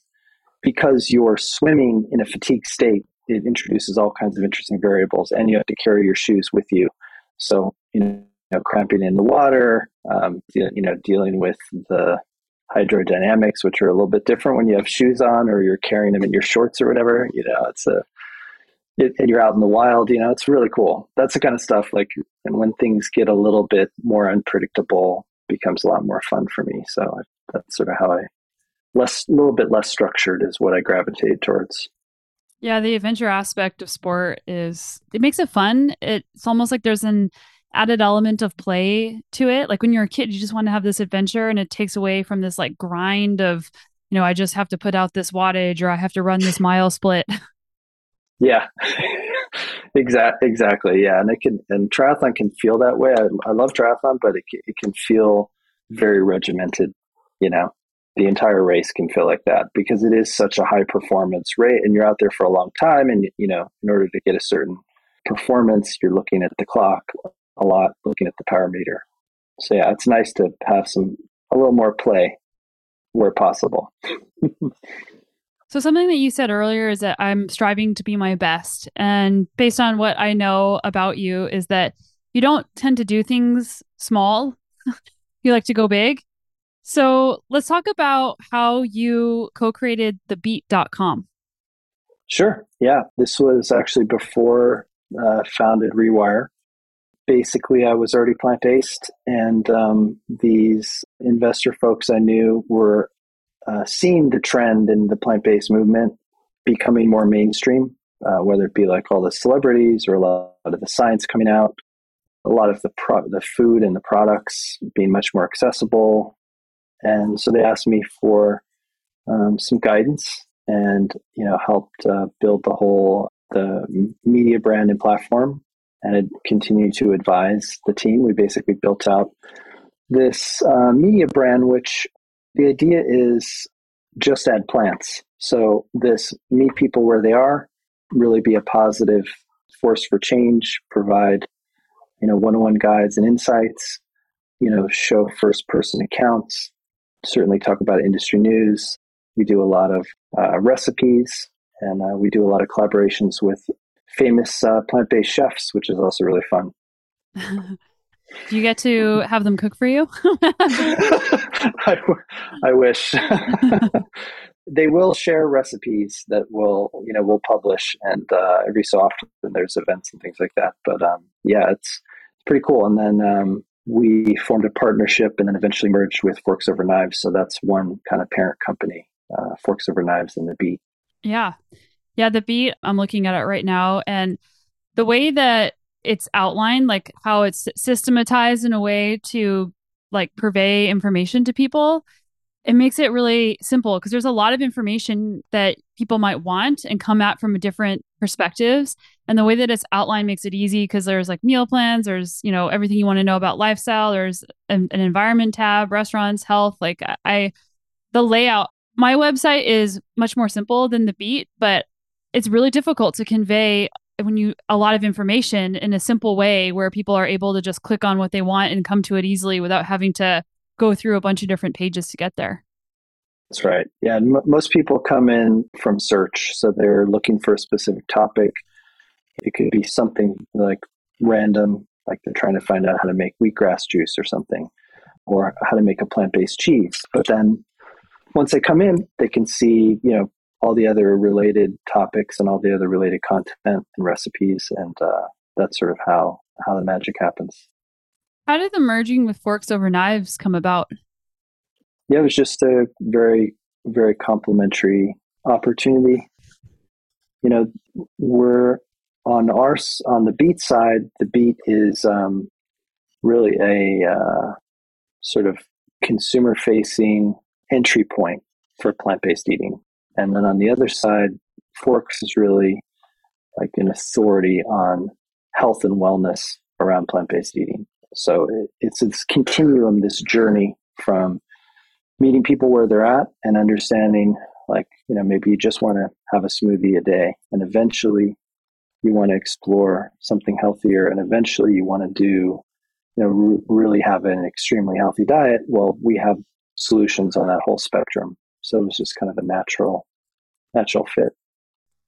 [0.61, 5.49] because you're swimming in a fatigue state, it introduces all kinds of interesting variables, and
[5.49, 6.89] you have to carry your shoes with you.
[7.41, 11.57] So you know, cramping in the water, um, you know, dealing with
[11.89, 12.19] the
[12.75, 16.13] hydrodynamics, which are a little bit different when you have shoes on or you're carrying
[16.13, 17.29] them in your shorts or whatever.
[17.33, 18.03] You know, it's a
[18.97, 20.09] it, and you're out in the wild.
[20.09, 21.09] You know, it's really cool.
[21.15, 22.09] That's the kind of stuff like,
[22.45, 26.63] and when things get a little bit more unpredictable, becomes a lot more fun for
[26.63, 26.83] me.
[26.87, 27.21] So
[27.53, 28.23] that's sort of how I
[28.93, 31.89] less, a little bit less structured is what I gravitate towards.
[32.61, 35.95] Yeah, the adventure aspect of sport is it makes it fun.
[36.01, 37.31] It's almost like there's an
[37.73, 39.67] added element of play to it.
[39.67, 41.95] Like when you're a kid, you just want to have this adventure and it takes
[41.95, 43.71] away from this like grind of,
[44.11, 46.39] you know, I just have to put out this wattage or I have to run
[46.39, 47.25] this mile split.
[48.43, 48.69] Yeah.
[49.95, 50.49] exactly.
[50.49, 51.03] Exactly.
[51.03, 51.19] Yeah.
[51.19, 53.13] And it can, and triathlon can feel that way.
[53.15, 55.51] I, I love triathlon, but it, it can feel
[55.91, 56.91] very regimented,
[57.39, 57.69] you know,
[58.15, 61.81] the entire race can feel like that because it is such a high performance rate
[61.83, 63.09] and you're out there for a long time.
[63.09, 64.77] And, you know, in order to get a certain
[65.25, 67.03] performance, you're looking at the clock
[67.57, 69.03] a lot, looking at the power meter.
[69.61, 71.15] So yeah, it's nice to have some
[71.51, 72.37] a little more play
[73.13, 73.93] where possible.
[75.67, 79.47] so something that you said earlier is that I'm striving to be my best, and
[79.57, 81.93] based on what I know about you, is that
[82.33, 84.55] you don't tend to do things small.
[85.43, 86.21] you like to go big.
[86.83, 91.27] So let's talk about how you co-created the beet.com.
[92.27, 92.65] Sure.
[92.79, 93.01] Yeah.
[93.17, 94.87] This was actually before
[95.19, 96.47] uh, founded Rewire
[97.31, 103.09] basically I was already plant based, and um, these investor folks I knew were
[103.67, 106.13] uh, seeing the trend in the plant based movement
[106.65, 110.79] becoming more mainstream, uh, whether it be like all the celebrities or a lot of
[110.79, 111.75] the science coming out,
[112.45, 116.37] a lot of the pro- the food and the products being much more accessible,
[117.03, 118.61] and so they asked me for
[119.27, 124.99] um, some guidance and you know helped uh, build the whole the media brand and
[124.99, 125.61] platform
[126.03, 128.23] and continued to advise the team.
[128.23, 129.31] We basically built out
[130.09, 132.07] this uh, media brand, which
[132.55, 133.67] the idea is
[134.17, 135.21] just add plants.
[135.37, 137.67] So this meet people where they are,
[138.11, 139.25] really be a positive
[139.79, 141.47] force for change, provide
[142.21, 143.99] you know one-on-one guides and insights,
[144.59, 146.71] you know show first-person accounts,
[147.25, 148.97] certainly talk about industry news.
[149.35, 150.07] We do a lot of
[150.37, 153.63] uh, recipes, and uh, we do a lot of collaborations with
[154.17, 156.71] famous uh, plant based chefs, which is also really fun.
[158.49, 160.07] Do you get to have them cook for you?
[160.43, 161.97] I,
[162.63, 163.13] I wish.
[164.67, 169.29] they will share recipes that will, you know, we'll publish, and uh, every so often
[169.53, 170.73] there's events and things like that.
[170.85, 172.01] But um, yeah, it's
[172.45, 172.85] pretty cool.
[172.85, 177.19] And then um, we formed a partnership, and then eventually merged with Forks Over Knives.
[177.19, 180.79] So that's one kind of parent company, uh, Forks Over Knives, and the Beet.
[181.23, 181.53] Yeah,
[182.15, 184.01] yeah, the beet, I'm looking at it right now.
[184.07, 184.37] And
[184.95, 185.73] the way that
[186.03, 189.73] it's outlined, like how it's systematized in a way to
[190.11, 192.05] like purvey information to people,
[192.63, 196.85] it makes it really simple because there's a lot of information that people might want
[196.85, 198.95] and come at from different perspectives.
[199.31, 202.41] And the way that it's outlined makes it easy because there's like meal plans, there's,
[202.43, 206.43] you know, everything you want to know about lifestyle, there's an, an environment tab, restaurants,
[206.43, 206.75] health.
[206.81, 207.53] Like I,
[208.11, 211.85] the layout, my website is much more simple than the Beet, but
[212.33, 213.87] it's really difficult to convey
[214.21, 217.61] when you a lot of information in a simple way where people are able to
[217.61, 220.43] just click on what they want and come to it easily without having to
[220.77, 222.65] go through a bunch of different pages to get there.
[223.49, 223.87] That's right.
[224.01, 228.51] Yeah, m- most people come in from search, so they're looking for a specific topic.
[229.43, 230.79] It could be something like
[231.21, 234.67] random, like they're trying to find out how to make wheatgrass juice or something,
[235.25, 236.99] or how to make a plant-based cheese.
[237.13, 237.63] But then
[238.35, 242.47] once they come in, they can see, you know, all the other related topics and
[242.47, 246.85] all the other related content and recipes, and uh, that's sort of how how the
[246.85, 247.67] magic happens.
[248.47, 250.91] How did the merging with Forks Over Knives come about?
[252.09, 255.15] Yeah, it was just a very very complementary
[255.45, 256.29] opportunity.
[257.41, 257.65] You know,
[258.19, 258.77] we're
[259.25, 261.09] on our on the Beet side.
[261.19, 262.49] The Beet is um,
[263.23, 264.53] really a uh,
[265.21, 265.57] sort of
[266.03, 267.35] consumer facing
[267.71, 268.41] entry point
[268.79, 269.79] for plant based eating,
[270.17, 271.29] and then on the other side,
[271.75, 272.81] Forks is really
[273.57, 275.09] like an authority on
[275.53, 277.85] health and wellness around plant based eating.
[278.13, 281.41] So it, it's this continuum, this journey from
[282.19, 284.35] meeting people where they're at and understanding
[284.67, 288.35] like you know maybe you just want to have a smoothie a day and eventually
[289.03, 292.61] you want to explore something healthier and eventually you want to do
[293.17, 296.37] you know really have an extremely healthy diet well we have
[296.75, 300.05] solutions on that whole spectrum so it was just kind of a natural
[300.73, 301.33] natural fit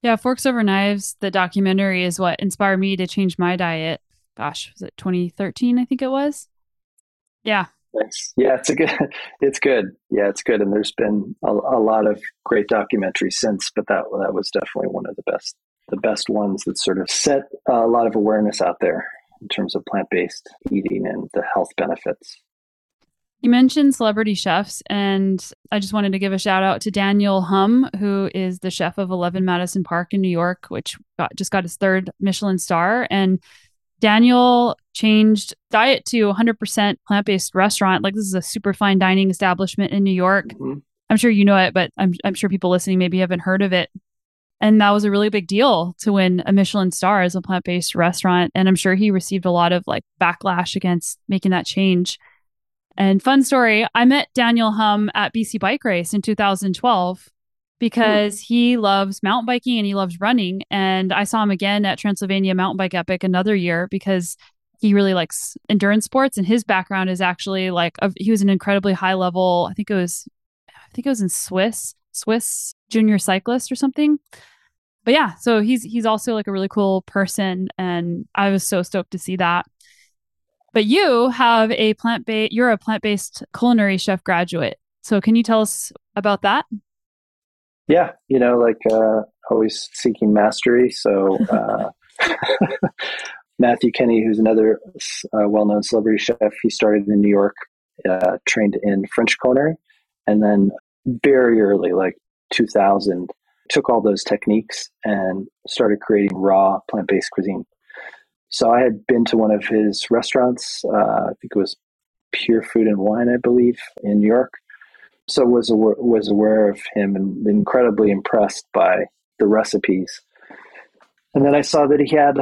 [0.01, 4.01] yeah forks over knives the documentary is what inspired me to change my diet
[4.37, 6.47] gosh was it 2013 i think it was
[7.43, 7.65] yeah
[7.97, 8.33] Thanks.
[8.35, 8.91] Yeah, it's a good.
[9.41, 9.85] It's good.
[10.09, 10.61] Yeah, it's good.
[10.61, 14.87] And there's been a, a, lot of great documentaries since, but that that was definitely
[14.87, 15.55] one of the best,
[15.89, 19.05] the best ones that sort of set a lot of awareness out there
[19.41, 22.37] in terms of plant based eating and the health benefits.
[23.41, 27.41] You mentioned celebrity chefs, and I just wanted to give a shout out to Daniel
[27.41, 31.51] Humm, who is the chef of Eleven Madison Park in New York, which got, just
[31.51, 33.05] got his third Michelin star.
[33.11, 33.43] And
[33.99, 38.01] Daniel changed diet to 100% plant based restaurant.
[38.01, 40.47] Like this is a super fine dining establishment in New York.
[40.47, 40.79] Mm-hmm.
[41.09, 43.73] I'm sure you know it, but I'm, I'm sure people listening maybe haven't heard of
[43.73, 43.89] it.
[44.61, 47.65] And that was a really big deal to win a Michelin star as a plant
[47.65, 48.51] based restaurant.
[48.55, 52.17] And I'm sure he received a lot of like backlash against making that change.
[52.95, 57.29] And fun story I met Daniel Humm at BC Bike Race in 2012
[57.79, 60.61] because he loves mountain biking and he loves running.
[60.71, 64.37] And I saw him again at Transylvania Mountain Bike Epic another year because
[64.83, 68.49] he really likes endurance sports and his background is actually like a, he was an
[68.49, 70.27] incredibly high level i think it was
[70.69, 74.19] i think it was in swiss swiss junior cyclist or something.
[75.05, 78.81] But yeah so he's he's also like a really cool person and i was so
[78.81, 79.65] stoked to see that.
[80.73, 84.77] But you have a plant-based you're a plant-based culinary chef graduate.
[85.01, 86.65] So can you tell us about that?
[87.87, 90.89] Yeah, you know, like uh, always seeking mastery.
[90.89, 91.89] So uh,
[93.59, 94.79] Matthew Kenney, who's another
[95.33, 97.55] uh, well-known celebrity chef, he started in New York,
[98.09, 99.75] uh, trained in French culinary,
[100.27, 100.71] and then
[101.05, 102.17] very early, like
[102.51, 103.29] 2000,
[103.69, 107.65] took all those techniques and started creating raw plant-based cuisine.
[108.49, 110.83] So I had been to one of his restaurants.
[110.85, 111.75] Uh, I think it was
[112.31, 114.53] Pure Food and Wine, I believe, in New York
[115.27, 119.05] so was aware, was aware of him and incredibly impressed by
[119.39, 120.21] the recipes.
[121.33, 122.37] And then I saw that he had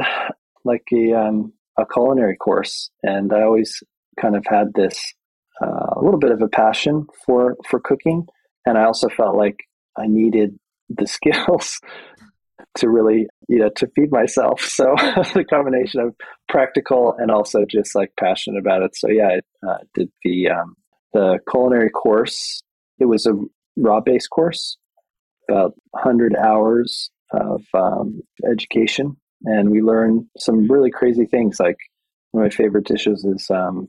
[0.64, 3.82] like a um, a culinary course, and I always
[4.20, 5.14] kind of had this
[5.60, 8.26] uh, a little bit of a passion for for cooking,
[8.66, 9.56] and I also felt like
[9.96, 11.80] I needed the skills
[12.76, 14.60] to really you know to feed myself.
[14.70, 14.94] So
[15.34, 16.14] the combination of
[16.48, 18.96] practical and also just like passionate about it.
[18.96, 20.76] So yeah, I uh, did the um,
[21.12, 22.62] the culinary course
[23.02, 23.34] it was a
[23.76, 24.76] raw based course,
[25.50, 29.16] about 100 hours of um, education.
[29.44, 31.58] And we learned some really crazy things.
[31.58, 31.78] Like
[32.30, 33.88] one of my favorite dishes is um,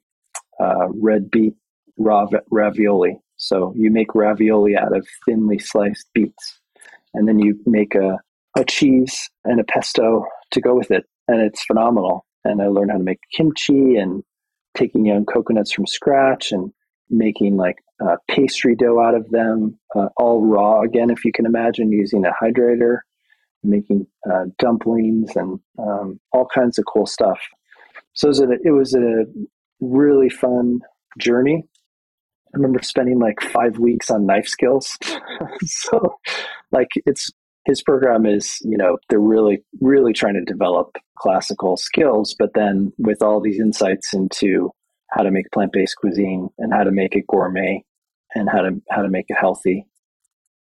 [0.59, 1.53] uh, red beet
[1.97, 3.19] ravioli.
[3.47, 6.59] So you make ravioli out of thinly sliced beets,
[7.13, 8.19] and then you make a,
[8.57, 11.05] a cheese and a pesto to go with it.
[11.27, 12.25] And it's phenomenal.
[12.45, 14.23] And I learned how to make kimchi and
[14.75, 16.71] taking young coconuts from scratch and
[17.09, 17.77] making like
[18.29, 22.31] pastry dough out of them, uh, all raw again, if you can imagine, using a
[22.41, 22.99] hydrator,
[23.63, 27.39] making uh, dumplings and um, all kinds of cool stuff.
[28.13, 29.25] So it was, a, it was a
[29.79, 30.79] really fun
[31.17, 31.65] journey.
[32.53, 34.97] I remember spending like five weeks on knife skills.
[35.63, 36.17] so,
[36.71, 37.31] like, it's
[37.65, 42.91] his program is, you know, they're really, really trying to develop classical skills, but then
[42.97, 44.69] with all these insights into
[45.11, 47.83] how to make plant-based cuisine and how to make it gourmet
[48.35, 49.85] and how to how to make it healthy.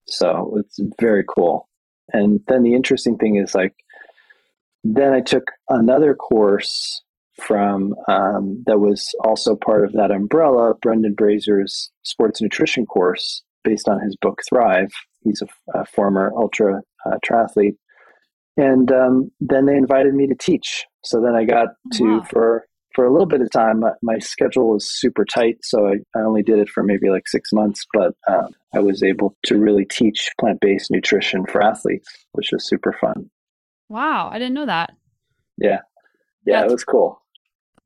[0.07, 1.69] So it's very cool.
[2.13, 3.75] And then the interesting thing is like
[4.85, 7.03] then I took another course
[7.41, 13.89] from um, that was also part of that umbrella, Brendan Brazier's sports nutrition course based
[13.89, 14.91] on his book Thrive.
[15.23, 17.77] He's a, a former ultra uh, triathlete.
[18.57, 20.85] And um, then they invited me to teach.
[21.05, 22.27] So then I got to, wow.
[22.29, 22.65] for
[22.95, 23.85] for a little bit of time.
[24.03, 27.53] My schedule was super tight, so I, I only did it for maybe like six
[27.53, 32.51] months, but um, I was able to really teach plant based nutrition for athletes, which
[32.51, 33.31] was super fun.
[33.89, 34.97] Wow, I didn't know that.
[35.59, 35.83] Yeah.
[36.45, 37.23] Yeah, it was cool.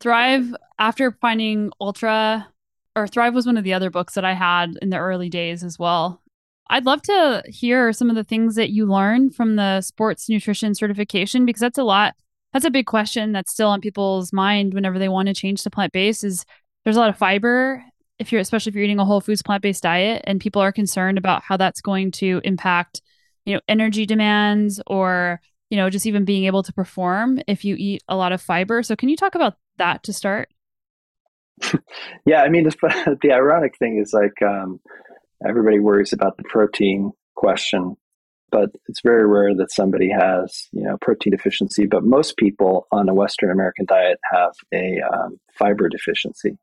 [0.03, 2.49] Thrive, after finding Ultra,
[2.97, 5.63] or Thrive was one of the other books that I had in the early days
[5.63, 6.21] as well.
[6.69, 10.75] I'd love to hear some of the things that you learned from the sports nutrition
[10.75, 12.15] certification because that's a lot.
[12.53, 15.71] That's a big question that's still on people's mind whenever they want to change to
[15.71, 16.25] plant based.
[16.25, 16.45] Is
[16.83, 17.85] there's a lot of fiber
[18.19, 20.73] if you're especially if you're eating a whole foods plant based diet, and people are
[20.73, 23.03] concerned about how that's going to impact
[23.45, 25.41] you know energy demands or
[25.71, 28.83] you know just even being able to perform if you eat a lot of fiber.
[28.83, 30.49] So can you talk about that to start?
[32.27, 34.81] yeah, I mean the, the ironic thing is like um,
[35.47, 37.97] everybody worries about the protein question,
[38.51, 41.87] but it's very rare that somebody has you know protein deficiency.
[41.87, 46.59] But most people on a Western American diet have a um, fiber deficiency.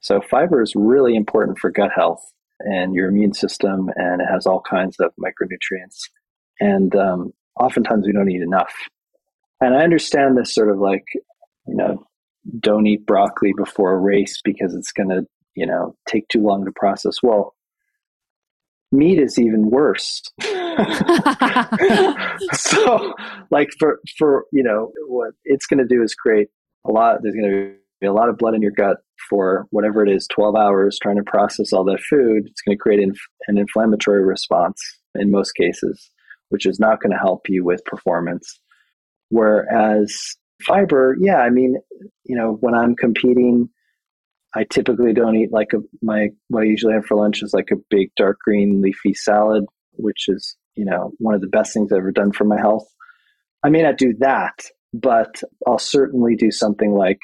[0.00, 2.22] So fiber is really important for gut health
[2.60, 6.08] and your immune system, and it has all kinds of micronutrients.
[6.60, 8.72] And um, oftentimes we don't eat enough.
[9.60, 12.06] And I understand this sort of like, you know,
[12.60, 16.64] don't eat broccoli before a race because it's going to, you know, take too long
[16.64, 17.16] to process.
[17.22, 17.54] Well,
[18.92, 20.22] meat is even worse.
[22.52, 23.14] so,
[23.50, 26.48] like for for you know, what it's going to do is create
[26.86, 27.18] a lot.
[27.22, 30.28] There's going to be a lot of blood in your gut for whatever it is,
[30.28, 32.44] 12 hours trying to process all that food.
[32.46, 33.18] It's going to create inf-
[33.48, 34.80] an inflammatory response
[35.14, 36.10] in most cases,
[36.50, 38.60] which is not going to help you with performance.
[39.30, 41.76] Whereas fiber, yeah, I mean,
[42.24, 43.68] you know, when I'm competing,
[44.54, 47.70] I typically don't eat like a, my, what I usually have for lunch is like
[47.72, 51.92] a big dark green leafy salad, which is, you know, one of the best things
[51.92, 52.86] I've ever done for my health.
[53.62, 54.54] I may not do that,
[54.92, 57.18] but I'll certainly do something like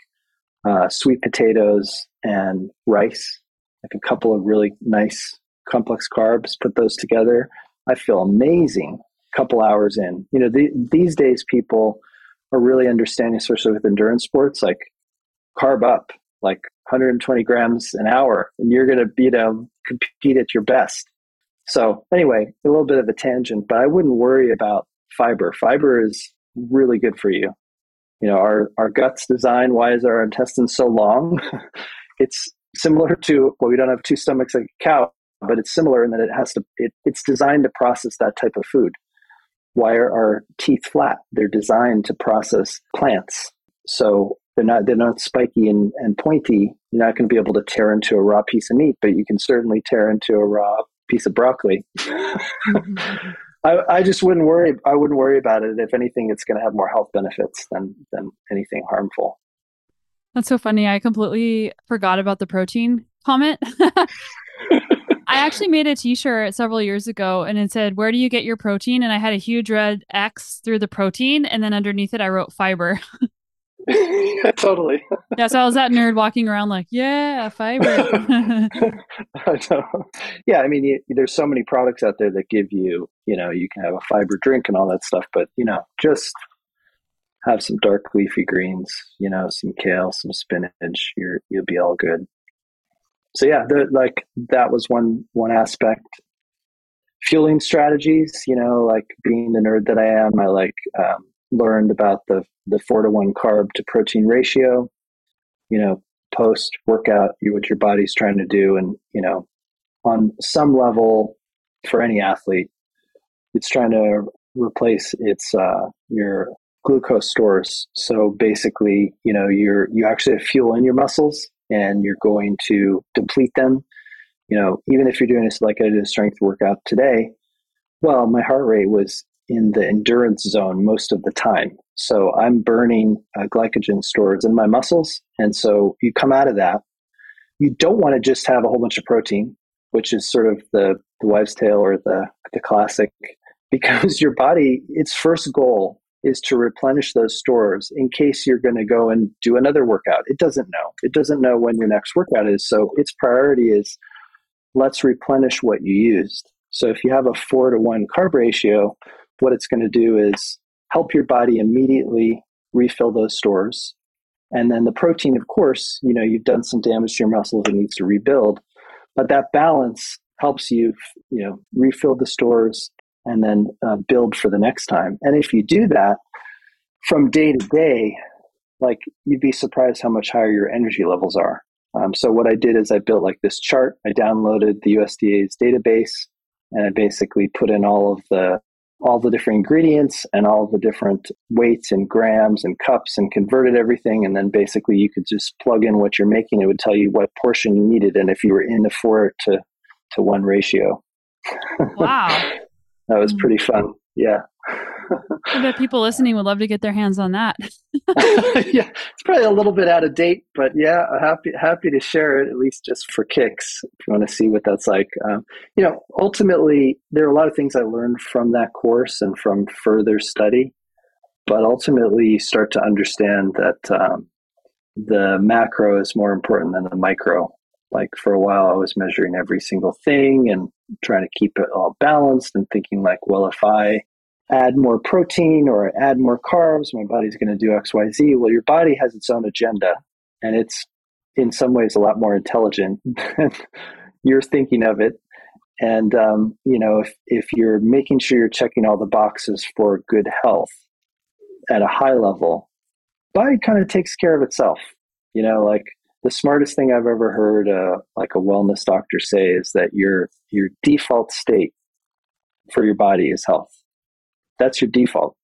[0.68, 3.40] uh, sweet potatoes and rice,
[3.82, 7.48] like a couple of really nice complex carbs, put those together.
[7.88, 8.98] I feel amazing
[9.32, 10.26] a couple hours in.
[10.32, 12.00] You know, the, these days people
[12.52, 14.78] are really understanding, especially with endurance sports, like
[15.58, 16.10] carb up,
[16.42, 20.62] like 120 grams an hour, and you're going to be able to compete at your
[20.62, 21.08] best.
[21.66, 24.86] So, anyway, a little bit of a tangent, but I wouldn't worry about
[25.16, 25.52] fiber.
[25.58, 27.52] Fiber is really good for you
[28.22, 31.38] you know our our guts design why is our intestines so long
[32.18, 35.10] it's similar to well we don't have two stomachs like a cow
[35.46, 38.52] but it's similar in that it has to it, it's designed to process that type
[38.56, 38.92] of food
[39.74, 43.52] why are our teeth flat they're designed to process plants
[43.86, 47.54] so they're not they're not spiky and, and pointy you're not going to be able
[47.54, 50.44] to tear into a raw piece of meat but you can certainly tear into a
[50.44, 50.76] raw
[51.12, 51.84] piece of broccoli.
[53.64, 54.74] I, I just wouldn't worry.
[54.84, 55.78] I wouldn't worry about it.
[55.78, 59.38] If anything, it's going to have more health benefits than than anything harmful.
[60.34, 60.88] That's so funny.
[60.88, 63.60] I completely forgot about the protein comment.
[65.32, 68.44] I actually made a t-shirt several years ago and it said, "Where do you get
[68.44, 72.12] your protein?" and I had a huge red X through the protein and then underneath
[72.12, 73.00] it I wrote fiber.
[73.88, 75.02] yeah, totally.
[75.38, 77.84] yeah, so I was that nerd walking around like, yeah, fiber.
[80.46, 83.48] yeah, I mean, you, there's so many products out there that give you, you know,
[83.50, 86.34] you can have a fiber drink and all that stuff, but you know, just
[87.44, 91.96] have some dark leafy greens, you know, some kale, some spinach, you're you'll be all
[91.96, 92.26] good.
[93.34, 96.06] So yeah, the, like that was one one aspect.
[97.22, 101.90] Fueling strategies, you know, like being the nerd that I am, I like um, learned
[101.90, 104.88] about the the four to one carb to protein ratio.
[105.70, 106.02] You know,
[106.34, 109.46] post workout, you what your body's trying to do, and you know,
[110.04, 111.36] on some level,
[111.88, 112.68] for any athlete,
[113.54, 114.24] it's trying to
[114.54, 116.48] replace its uh, your
[116.84, 117.86] glucose stores.
[117.94, 122.56] So basically, you know, you're you actually have fuel in your muscles, and you're going
[122.68, 123.84] to deplete them.
[124.48, 127.30] You know, even if you're doing this like I did a strength workout today,
[128.02, 131.76] well, my heart rate was in the endurance zone most of the time.
[131.94, 135.20] So I'm burning uh, glycogen stores in my muscles.
[135.38, 136.80] And so you come out of that.
[137.58, 139.56] You don't want to just have a whole bunch of protein,
[139.92, 143.12] which is sort of the, the wives' tale or the, the classic,
[143.70, 148.76] because your body, its first goal is to replenish those stores in case you're going
[148.76, 150.22] to go and do another workout.
[150.26, 150.92] It doesn't know.
[151.02, 152.66] It doesn't know when your next workout is.
[152.66, 153.98] So its priority is
[154.74, 156.50] let's replenish what you used.
[156.70, 158.96] So if you have a four to one carb ratio,
[159.40, 160.58] what it's going to do is
[160.90, 162.42] help your body immediately
[162.72, 163.94] refill those stores.
[164.52, 167.64] And then the protein, of course, you know, you've done some damage to your muscles
[167.66, 168.60] and needs to rebuild.
[169.16, 170.94] But that balance helps you,
[171.30, 172.90] you know, refill the stores
[173.24, 175.18] and then uh, build for the next time.
[175.22, 176.16] And if you do that
[177.08, 178.16] from day to day,
[178.80, 181.62] like you'd be surprised how much higher your energy levels are.
[181.94, 183.96] Um, so what I did is I built like this chart.
[184.06, 186.10] I downloaded the USDA's database,
[186.72, 188.60] and I basically put in all of the
[189.02, 193.76] all the different ingredients and all the different weights and grams and cups and converted
[193.76, 194.24] everything.
[194.24, 196.62] And then basically you could just plug in what you're making.
[196.62, 199.32] It would tell you what portion you needed and if you were in the four
[199.40, 199.58] to,
[200.12, 201.02] to one ratio.
[201.96, 202.52] Wow.
[203.12, 203.92] That was pretty fun.
[204.14, 204.40] Yeah.
[205.46, 207.56] I bet people listening would love to get their hands on that.
[208.72, 212.42] yeah, it's probably a little bit out of date, but yeah, happy happy to share
[212.42, 213.80] it at least just for kicks.
[213.82, 215.44] If you want to see what that's like, um,
[215.76, 219.38] you know, ultimately there are a lot of things I learned from that course and
[219.38, 220.72] from further study,
[221.46, 224.28] but ultimately you start to understand that um,
[224.96, 227.52] the macro is more important than the micro.
[227.92, 230.68] Like for a while, I was measuring every single thing and
[231.04, 234.02] trying to keep it all balanced and thinking like, well, if I
[234.50, 238.36] add more protein or add more carbs, my body's going to do X, Y, Z.
[238.36, 239.94] Well, your body has its own agenda,
[240.42, 240.84] and it's
[241.36, 243.00] in some ways a lot more intelligent
[243.36, 243.50] than
[244.22, 245.14] you're thinking of it.
[245.80, 250.02] And um, you know, if if you're making sure you're checking all the boxes for
[250.08, 250.70] good health
[251.70, 252.70] at a high level,
[253.34, 254.78] body kind of takes care of itself.
[255.34, 255.84] You know, like
[256.22, 260.30] the smartest thing I've ever heard, uh, like a wellness doctor say, is that your
[260.50, 261.72] your default state
[262.72, 263.72] for your body is health.
[264.58, 265.36] That's your default.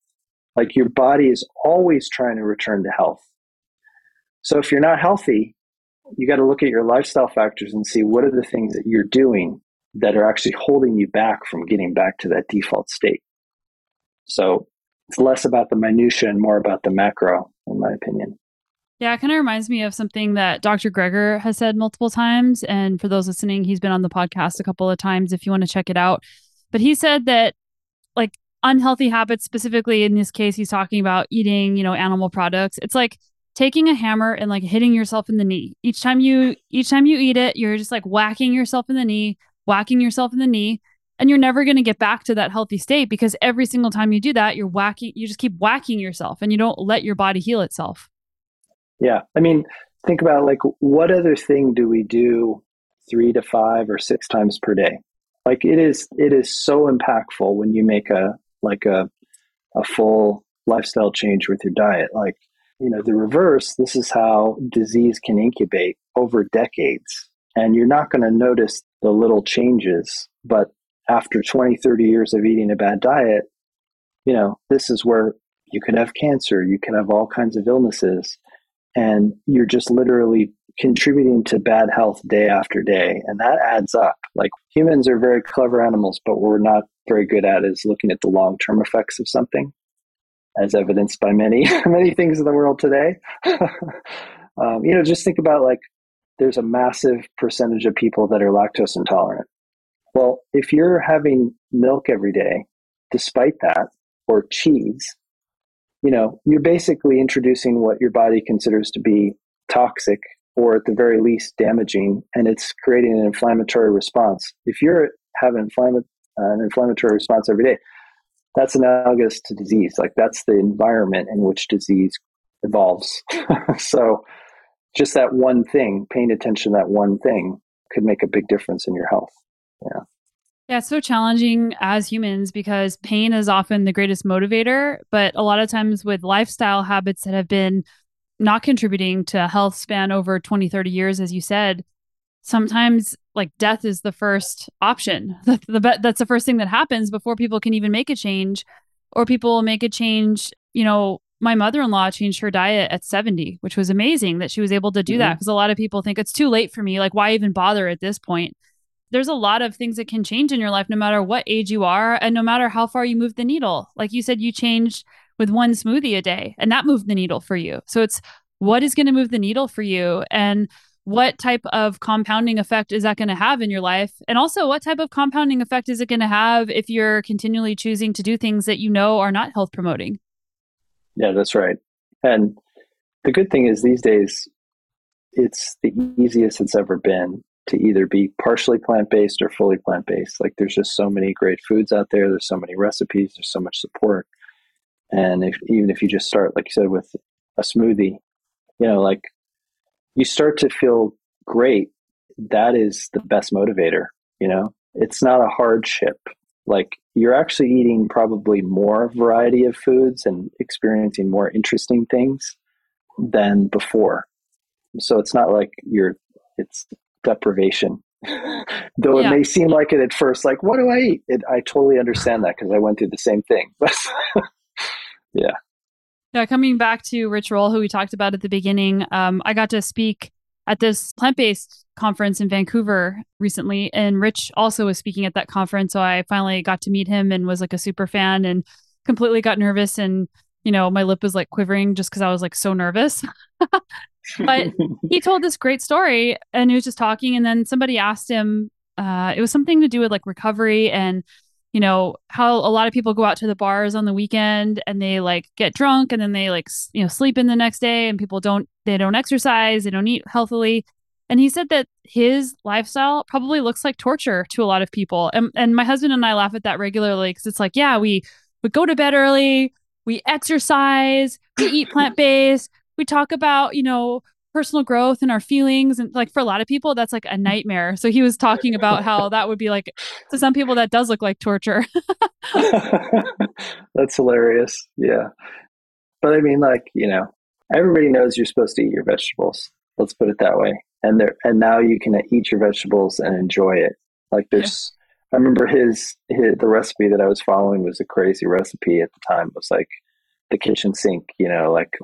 [0.55, 3.21] Like your body is always trying to return to health.
[4.43, 5.55] So if you're not healthy,
[6.17, 8.85] you got to look at your lifestyle factors and see what are the things that
[8.87, 9.61] you're doing
[9.95, 13.23] that are actually holding you back from getting back to that default state.
[14.27, 14.69] So
[15.09, 18.39] it's less about the minutia and more about the macro, in my opinion.
[18.99, 20.91] Yeah, it kind of reminds me of something that Dr.
[20.91, 22.65] Greger has said multiple times.
[22.65, 25.53] And for those listening, he's been on the podcast a couple of times if you
[25.53, 26.25] want to check it out.
[26.73, 27.55] But he said that,
[28.17, 28.33] like,
[28.65, 32.79] unhealthy habits, specifically in this case, he's talking about eating, you know, animal products.
[32.83, 33.19] It's like
[33.55, 35.77] taking a hammer and like hitting yourself in the knee.
[35.83, 39.05] Each time you each time you eat it, you're just like whacking yourself in the
[39.05, 40.81] knee, whacking yourself in the knee,
[41.19, 44.13] and you're never going to get back to that healthy state because every single time
[44.13, 47.15] you do that, you're whacking you just keep whacking yourself and you don't let your
[47.15, 48.09] body heal itself.
[49.01, 49.21] Yeah.
[49.37, 49.65] I mean,
[50.07, 52.63] think about like what other thing do we do
[53.11, 54.99] 3 to 5 or 6 times per day?
[55.47, 59.09] Like it is it is so impactful when you make a like a
[59.75, 62.11] a full lifestyle change with your diet.
[62.15, 62.37] Like,
[62.79, 67.29] you know, the reverse, this is how disease can incubate over decades.
[67.57, 70.29] And you're not going to notice the little changes.
[70.45, 70.69] But
[71.09, 73.45] after 20, 30 years of eating a bad diet,
[74.25, 75.35] you know, this is where
[75.73, 78.39] you could have cancer, you can have all kinds of illnesses.
[78.99, 83.23] And you're just literally contributing to bad health day after day.
[83.27, 84.17] And that adds up.
[84.35, 88.21] Like humans are very clever animals, but we're not very good at is looking at
[88.21, 89.73] the long term effects of something,
[90.63, 93.17] as evidenced by many, many things in the world today.
[93.47, 95.81] um, you know, just think about like
[96.39, 99.47] there's a massive percentage of people that are lactose intolerant.
[100.15, 102.65] Well, if you're having milk every day,
[103.13, 103.89] despite that,
[104.27, 105.17] or cheese,
[106.03, 109.33] you know, you're basically introducing what your body considers to be
[109.71, 110.21] toxic
[110.57, 114.53] or at the very least damaging, and it's creating an inflammatory response.
[114.67, 115.11] If you're
[115.43, 116.05] inflama-
[116.41, 117.79] uh, an inflammatory response every day,
[118.57, 119.95] that's analogous to disease.
[119.99, 122.13] Like that's the environment in which disease
[122.65, 123.23] evolves.
[123.79, 124.25] so
[124.97, 127.61] just that one thing, paying attention to that one thing
[127.93, 129.31] could make a big difference in your health.
[129.83, 130.01] Yeah.
[130.69, 134.99] Yeah, it's so challenging as humans because pain is often the greatest motivator.
[135.11, 137.85] But a lot of times with lifestyle habits that have been
[138.39, 141.85] not contributing to health span over 20, 30 years, as you said,
[142.43, 145.37] sometimes like death is the first option.
[145.45, 148.65] That's the, that's the first thing that happens before people can even make a change
[149.13, 150.51] or people make a change.
[150.75, 154.51] You know, my mother in law changed her diet at 70, which was amazing that
[154.51, 155.21] she was able to do mm-hmm.
[155.21, 156.99] that because a lot of people think it's too late for me.
[156.99, 158.55] Like, why even bother at this point?
[159.11, 161.71] There's a lot of things that can change in your life no matter what age
[161.71, 163.89] you are and no matter how far you move the needle.
[163.97, 165.05] Like you said, you changed
[165.39, 167.81] with one smoothie a day and that moved the needle for you.
[167.87, 168.21] So it's
[168.59, 170.69] what is going to move the needle for you and
[171.09, 174.13] what type of compounding effect is that going to have in your life?
[174.29, 177.75] And also, what type of compounding effect is it going to have if you're continually
[177.75, 180.19] choosing to do things that you know are not health promoting?
[181.17, 181.77] Yeah, that's right.
[182.23, 182.59] And
[183.25, 184.49] the good thing is these days,
[185.33, 190.07] it's the easiest it's ever been to either be partially plant based or fully plant
[190.07, 190.41] based.
[190.41, 193.61] Like, there's just so many great foods out there, there's so many recipes, there's so
[193.61, 194.27] much support.
[195.11, 197.15] And if, even if you just start, like you said, with
[197.57, 198.19] a smoothie,
[198.79, 199.23] you know, like
[200.15, 201.15] you start to feel
[201.47, 201.91] great.
[202.51, 204.07] That is the best motivator,
[204.41, 204.75] you know?
[204.95, 206.19] It's not a hardship.
[206.67, 212.57] Like you're actually eating probably more variety of foods and experiencing more interesting things
[213.19, 214.27] than before.
[214.99, 216.17] So it's not like you're
[216.59, 216.87] it's
[217.25, 218.03] deprivation.
[218.27, 219.29] Though yeah.
[219.29, 221.23] it may seem like it at first, like, what do I eat?
[221.29, 223.71] It, I totally understand that because I went through the same thing.
[225.35, 225.53] yeah.
[226.35, 229.55] Yeah, coming back to Rich Roll, who we talked about at the beginning, um, I
[229.55, 230.31] got to speak
[230.67, 235.49] at this plant based conference in Vancouver recently, and Rich also was speaking at that
[235.49, 235.95] conference.
[235.95, 238.67] So I finally got to meet him and was like a super fan and
[239.07, 239.97] completely got nervous.
[239.97, 240.29] And,
[240.69, 243.25] you know, my lip was like quivering just because I was like so nervous.
[244.39, 244.67] but
[245.09, 247.35] he told this great story and he was just talking.
[247.37, 251.25] And then somebody asked him, uh, it was something to do with like recovery and
[251.73, 254.83] you know how a lot of people go out to the bars on the weekend
[254.87, 257.79] and they like get drunk and then they like you know sleep in the next
[257.79, 260.85] day and people don't they don't exercise they don't eat healthily
[261.29, 265.31] and he said that his lifestyle probably looks like torture to a lot of people
[265.35, 268.23] and, and my husband and i laugh at that regularly because it's like yeah we
[268.63, 269.73] we go to bed early
[270.09, 274.23] we exercise we eat plant-based we talk about you know
[274.59, 276.01] personal growth and our feelings.
[276.01, 277.95] And like for a lot of people that's like a nightmare.
[277.95, 279.95] So he was talking about how that would be like
[280.31, 281.85] to some people that does look like torture.
[283.95, 284.89] That's hilarious.
[284.97, 285.29] Yeah.
[286.21, 287.27] But i mean like you know
[287.73, 289.71] everybody knows you're supposed to eat your vegetables.
[289.97, 290.83] Let's put it that way.
[291.05, 293.93] And there and now you can eat your vegetables and enjoy it.
[294.33, 294.93] Like there's.
[295.33, 299.11] I remember his, his the recipe that i was following was a crazy recipe at
[299.13, 299.89] the time it was like
[300.51, 301.95] the kitchen sink, you know, like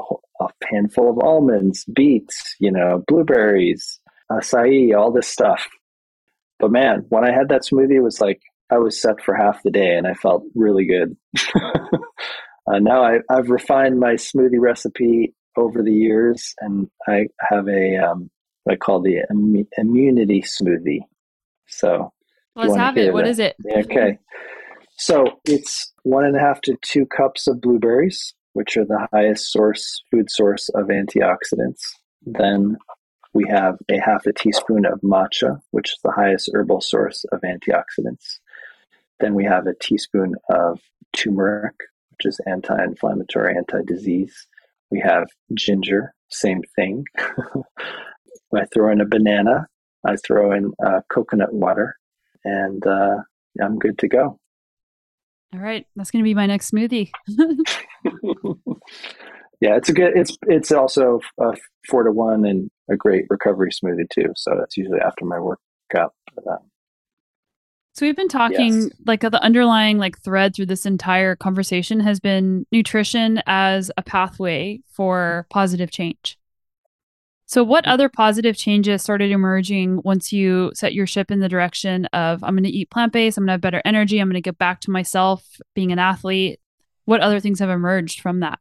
[0.40, 4.00] a handful of almonds, beets, you know, blueberries,
[4.30, 5.66] acai, all this stuff.
[6.58, 9.62] But man, when I had that smoothie, it was like I was set for half
[9.62, 11.16] the day and I felt really good.
[11.56, 17.96] uh, now I, have refined my smoothie recipe over the years and I have a,
[17.96, 18.30] um,
[18.64, 21.00] what I call the Im- immunity smoothie.
[21.66, 22.12] So
[22.56, 23.12] let's have it.
[23.12, 23.30] What that.
[23.30, 23.56] is it?
[23.76, 24.18] Okay.
[24.96, 29.50] So it's one and a half to two cups of blueberries, which are the highest
[29.50, 31.80] source food source of antioxidants.
[32.24, 32.76] Then
[33.32, 37.40] we have a half a teaspoon of matcha, which is the highest herbal source of
[37.40, 38.38] antioxidants.
[39.20, 40.80] Then we have a teaspoon of
[41.12, 41.74] turmeric,
[42.10, 44.46] which is anti-inflammatory, anti-disease.
[44.90, 47.04] We have ginger, same thing.
[48.54, 49.66] I throw in a banana.
[50.06, 51.96] I throw in uh, coconut water,
[52.44, 53.16] and uh,
[53.62, 54.38] I'm good to go.
[55.52, 57.10] All right, that's going to be my next smoothie.
[59.60, 60.16] yeah, it's a good.
[60.16, 61.52] It's it's also a
[61.88, 64.32] four to one and a great recovery smoothie too.
[64.36, 66.12] So that's usually after my workout.
[66.34, 66.58] But, um,
[67.94, 68.90] so we've been talking yes.
[69.06, 74.80] like the underlying like thread through this entire conversation has been nutrition as a pathway
[74.90, 76.36] for positive change.
[77.46, 82.06] So, what other positive changes started emerging once you set your ship in the direction
[82.06, 84.34] of I'm going to eat plant based, I'm going to have better energy, I'm going
[84.34, 86.60] to get back to myself being an athlete?
[87.04, 88.58] What other things have emerged from that?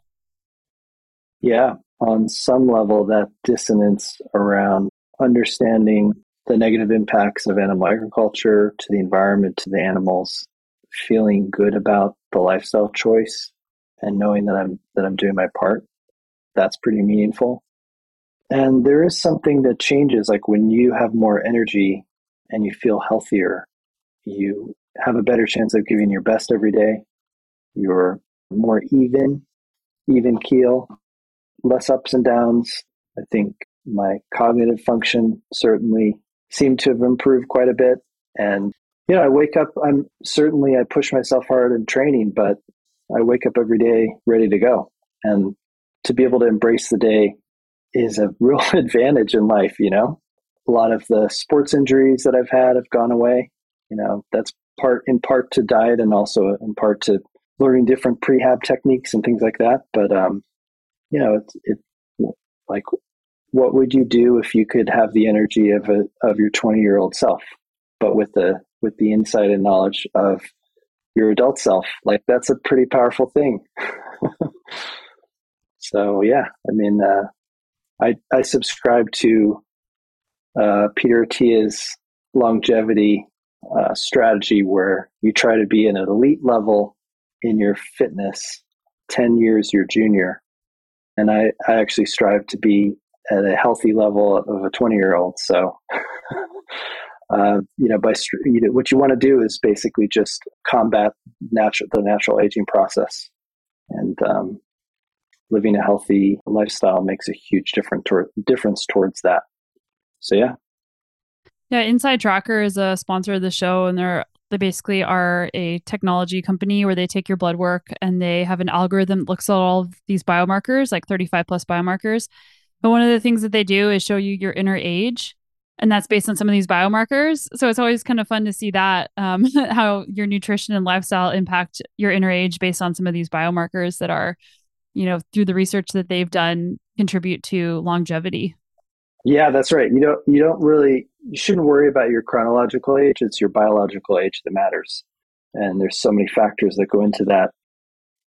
[1.40, 6.14] Yeah, on some level, that dissonance around understanding
[6.48, 10.46] the negative impacts of animal agriculture to the environment, to the animals,
[10.92, 13.52] feeling good about the lifestyle choice,
[14.02, 15.86] and knowing that I'm that I'm doing my part.
[16.56, 17.64] That's pretty meaningful.
[18.50, 22.06] And there is something that changes, like when you have more energy
[22.50, 23.68] and you feel healthier,
[24.26, 27.04] you have a better chance of giving your best every day.
[27.74, 28.20] You're
[28.52, 29.46] more even,
[30.08, 30.88] even keel,
[31.64, 32.84] less ups and downs.
[33.18, 36.16] I think my cognitive function certainly
[36.52, 38.00] seemed to have improved quite a bit.
[38.38, 38.74] And,
[39.08, 42.58] you know, I wake up, I'm certainly, I push myself hard in training, but
[43.16, 44.92] I wake up every day ready to go.
[45.24, 45.56] And
[46.06, 47.36] to be able to embrace the day
[47.94, 50.20] is a real advantage in life, you know.
[50.68, 53.52] A lot of the sports injuries that I've had have gone away.
[53.90, 57.20] You know, that's part in part to diet and also in part to
[57.60, 59.82] learning different prehab techniques and things like that.
[59.94, 60.42] But um,
[61.12, 61.78] you know, it's it
[62.68, 62.84] like
[63.52, 66.80] what would you do if you could have the energy of a of your 20
[66.80, 67.44] year old self,
[68.00, 70.42] but with the with the insight and knowledge of
[71.16, 71.86] your adult self?
[72.04, 73.60] Like that's a pretty powerful thing.
[75.78, 77.28] so yeah, I mean, uh,
[78.04, 79.64] I, I subscribe to
[80.62, 81.96] uh, Peter Attia's
[82.34, 83.26] longevity
[83.78, 86.98] uh, strategy where you try to be an elite level
[87.42, 88.62] in your fitness
[89.10, 90.42] 10 years your junior.
[91.16, 92.94] And I, I actually strive to be
[93.32, 95.36] at a healthy level of a 20 year old.
[95.40, 95.78] So,
[97.30, 101.14] uh, you know, by you know, what you want to do is basically just combat
[101.52, 103.30] natural the natural aging process,
[103.92, 104.60] and um,
[105.54, 107.72] living a healthy lifestyle makes a huge
[108.06, 109.44] tor- difference towards that.
[110.20, 110.56] So yeah.
[111.70, 115.80] Yeah, Inside Tracker is a sponsor of the show and they're they basically are a
[115.80, 119.50] technology company where they take your blood work and they have an algorithm that looks
[119.50, 122.28] at all of these biomarkers, like 35 plus biomarkers.
[122.82, 125.36] But one of the things that they do is show you your inner age
[125.80, 127.48] and that's based on some of these biomarkers.
[127.56, 131.32] So it's always kind of fun to see that um, how your nutrition and lifestyle
[131.32, 134.38] impact your inner age based on some of these biomarkers that are
[134.94, 138.56] you know, through the research that they've done, contribute to longevity.
[139.26, 139.90] Yeah, that's right.
[139.92, 143.18] You don't you don't really you shouldn't worry about your chronological age.
[143.22, 145.04] It's your biological age that matters.
[145.54, 147.52] And there's so many factors that go into that.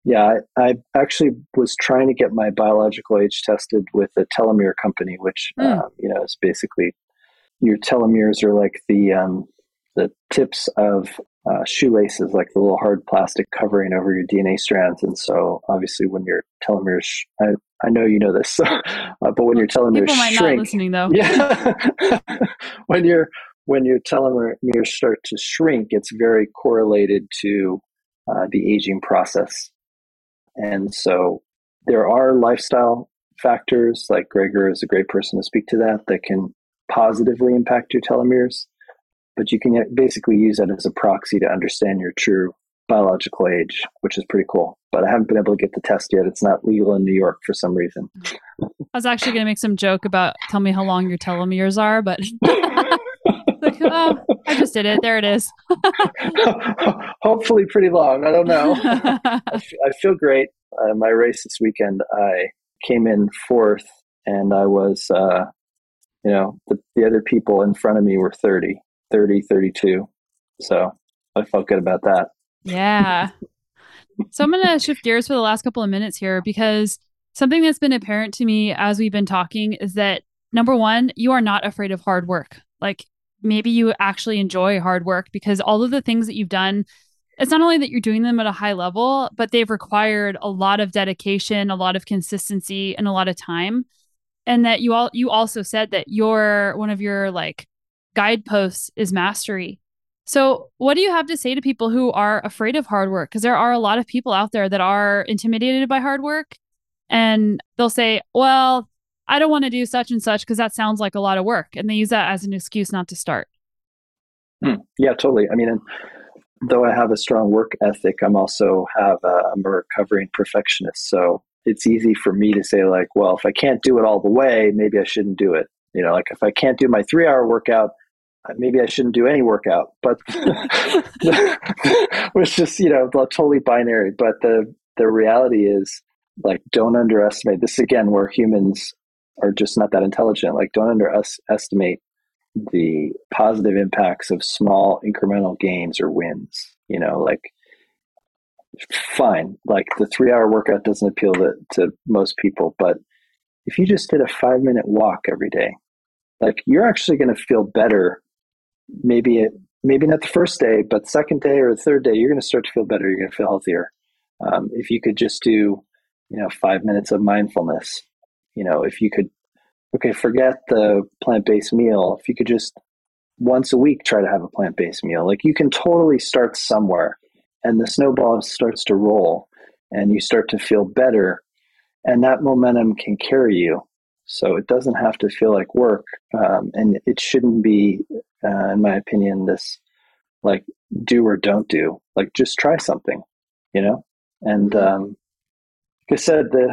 [0.04, 4.72] Yeah, I, I actually was trying to get my biological age tested with a telomere
[4.82, 5.78] company, which mm.
[5.78, 6.94] uh, you know is basically
[7.60, 9.44] your telomeres are like the um,
[9.96, 15.02] the tips of uh, shoelaces, like the little hard plastic covering over your DNA strands.
[15.02, 17.06] And so, obviously, when your telomeres,
[17.40, 17.46] I,
[17.84, 18.80] I know you know this, uh,
[19.20, 21.10] but when your telomeres People might shrink, not listening though.
[21.12, 21.74] Yeah,
[22.86, 23.28] when your
[23.64, 27.80] when your telomeres start to shrink, it's very correlated to
[28.30, 29.70] uh, the aging process.
[30.56, 31.42] And so,
[31.86, 33.08] there are lifestyle
[33.40, 36.54] factors, like Greger is a great person to speak to that, that can
[36.92, 38.66] positively impact your telomeres
[39.40, 42.52] but you can basically use that as a proxy to understand your true
[42.88, 44.76] biological age, which is pretty cool.
[44.92, 46.26] But I haven't been able to get the test yet.
[46.26, 48.10] It's not legal in New York for some reason.
[48.62, 51.80] I was actually going to make some joke about tell me how long your telomeres
[51.80, 52.20] are, but
[53.62, 55.00] like, oh, I just did it.
[55.00, 55.50] There it is.
[57.22, 58.26] Hopefully, pretty long.
[58.26, 58.76] I don't know.
[59.24, 60.48] I feel great.
[60.78, 62.48] Uh, my race this weekend, I
[62.86, 63.86] came in fourth,
[64.26, 65.46] and I was, uh,
[66.24, 68.78] you know, the, the other people in front of me were 30.
[69.10, 70.08] 30, 32.
[70.60, 70.92] So
[71.36, 72.28] I felt good about that.
[72.64, 73.30] Yeah.
[74.30, 76.98] so I'm going to shift gears for the last couple of minutes here because
[77.34, 81.32] something that's been apparent to me as we've been talking is that number one, you
[81.32, 82.60] are not afraid of hard work.
[82.80, 83.04] Like
[83.42, 86.84] maybe you actually enjoy hard work because all of the things that you've done,
[87.38, 90.50] it's not only that you're doing them at a high level, but they've required a
[90.50, 93.86] lot of dedication, a lot of consistency, and a lot of time.
[94.46, 97.66] And that you all you also said that your one of your like
[98.14, 99.80] guideposts is mastery.
[100.24, 103.30] So, what do you have to say to people who are afraid of hard work?
[103.30, 106.56] Because there are a lot of people out there that are intimidated by hard work
[107.08, 108.88] and they'll say, Well,
[109.26, 111.44] I don't want to do such and such because that sounds like a lot of
[111.44, 111.68] work.
[111.76, 113.48] And they use that as an excuse not to start.
[114.64, 114.74] Hmm.
[114.98, 115.46] Yeah, totally.
[115.50, 115.80] I mean,
[116.68, 121.08] though I have a strong work ethic, I'm also have a, I'm a recovering perfectionist.
[121.08, 124.20] So it's easy for me to say like, well, if I can't do it all
[124.20, 125.66] the way, maybe I shouldn't do it.
[125.94, 127.90] You know, like if I can't do my three hour workout,
[128.48, 130.18] uh, maybe I shouldn't do any workout, but
[132.34, 134.12] was just, you know, totally binary.
[134.16, 136.02] But the, the reality is
[136.42, 138.94] like, don't underestimate this again, where humans
[139.42, 140.54] are just not that intelligent.
[140.54, 142.00] Like, don't underestimate
[142.72, 146.74] the positive impacts of small incremental gains or wins.
[146.88, 147.52] You know, like,
[149.16, 152.96] fine, like the three hour workout doesn't appeal to, to most people, but
[153.66, 155.74] if you just did a five minute walk every day,
[156.40, 158.22] like you're actually going to feel better
[159.02, 159.52] maybe it
[159.82, 162.46] maybe not the first day, but second day or the third day, you're going to
[162.46, 163.08] start to feel better.
[163.08, 163.90] You're going to feel healthier.
[164.40, 165.82] Um, if you could just do,
[166.28, 168.02] you know, five minutes of mindfulness,
[168.54, 169.30] you know, if you could,
[169.96, 172.16] okay, forget the plant based meal.
[172.20, 172.74] If you could just
[173.38, 176.56] once a week try to have a plant based meal, like you can totally start
[176.56, 177.18] somewhere
[177.64, 179.48] and the snowball starts to roll
[179.90, 181.42] and you start to feel better.
[182.04, 183.82] And that momentum can carry you.
[184.24, 186.06] So it doesn't have to feel like work,
[186.38, 188.00] um, and it shouldn't be,
[188.44, 189.80] uh, in my opinion, this
[190.44, 190.64] like
[191.04, 192.00] do or don't do.
[192.14, 193.22] Like just try something,
[193.74, 194.04] you know.
[194.42, 195.16] And um,
[196.08, 196.72] like I said, the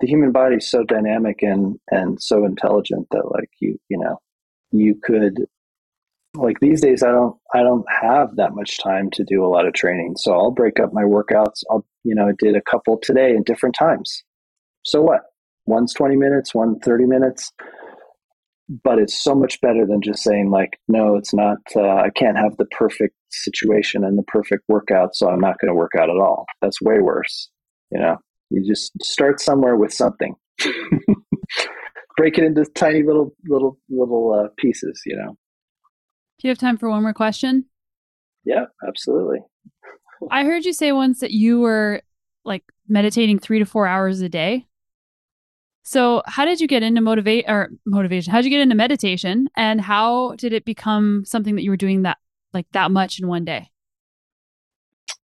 [0.00, 4.20] the human body is so dynamic and and so intelligent that like you you know
[4.70, 5.46] you could
[6.34, 9.66] like these days I don't I don't have that much time to do a lot
[9.66, 10.14] of training.
[10.16, 11.62] So I'll break up my workouts.
[11.70, 14.22] I'll you know I did a couple today in different times.
[14.88, 15.20] So what?
[15.68, 17.52] one's 20 minutes, one 30 minutes.
[18.84, 22.36] But it's so much better than just saying, like, no, it's not, uh, I can't
[22.36, 26.10] have the perfect situation and the perfect workout, so I'm not going to work out
[26.10, 26.44] at all.
[26.60, 27.48] That's way worse.
[27.90, 28.16] You know,
[28.50, 30.34] you just start somewhere with something.
[32.18, 35.38] Break it into tiny little, little, little uh, pieces, you know.
[36.38, 37.64] Do you have time for one more question?
[38.44, 39.38] Yeah, absolutely.
[40.30, 42.02] I heard you say once that you were
[42.44, 44.67] like meditating three to four hours a day.
[45.88, 48.30] So, how did you get into motivate or motivation?
[48.30, 51.78] How did you get into meditation, and how did it become something that you were
[51.78, 52.18] doing that
[52.52, 53.70] like that much in one day?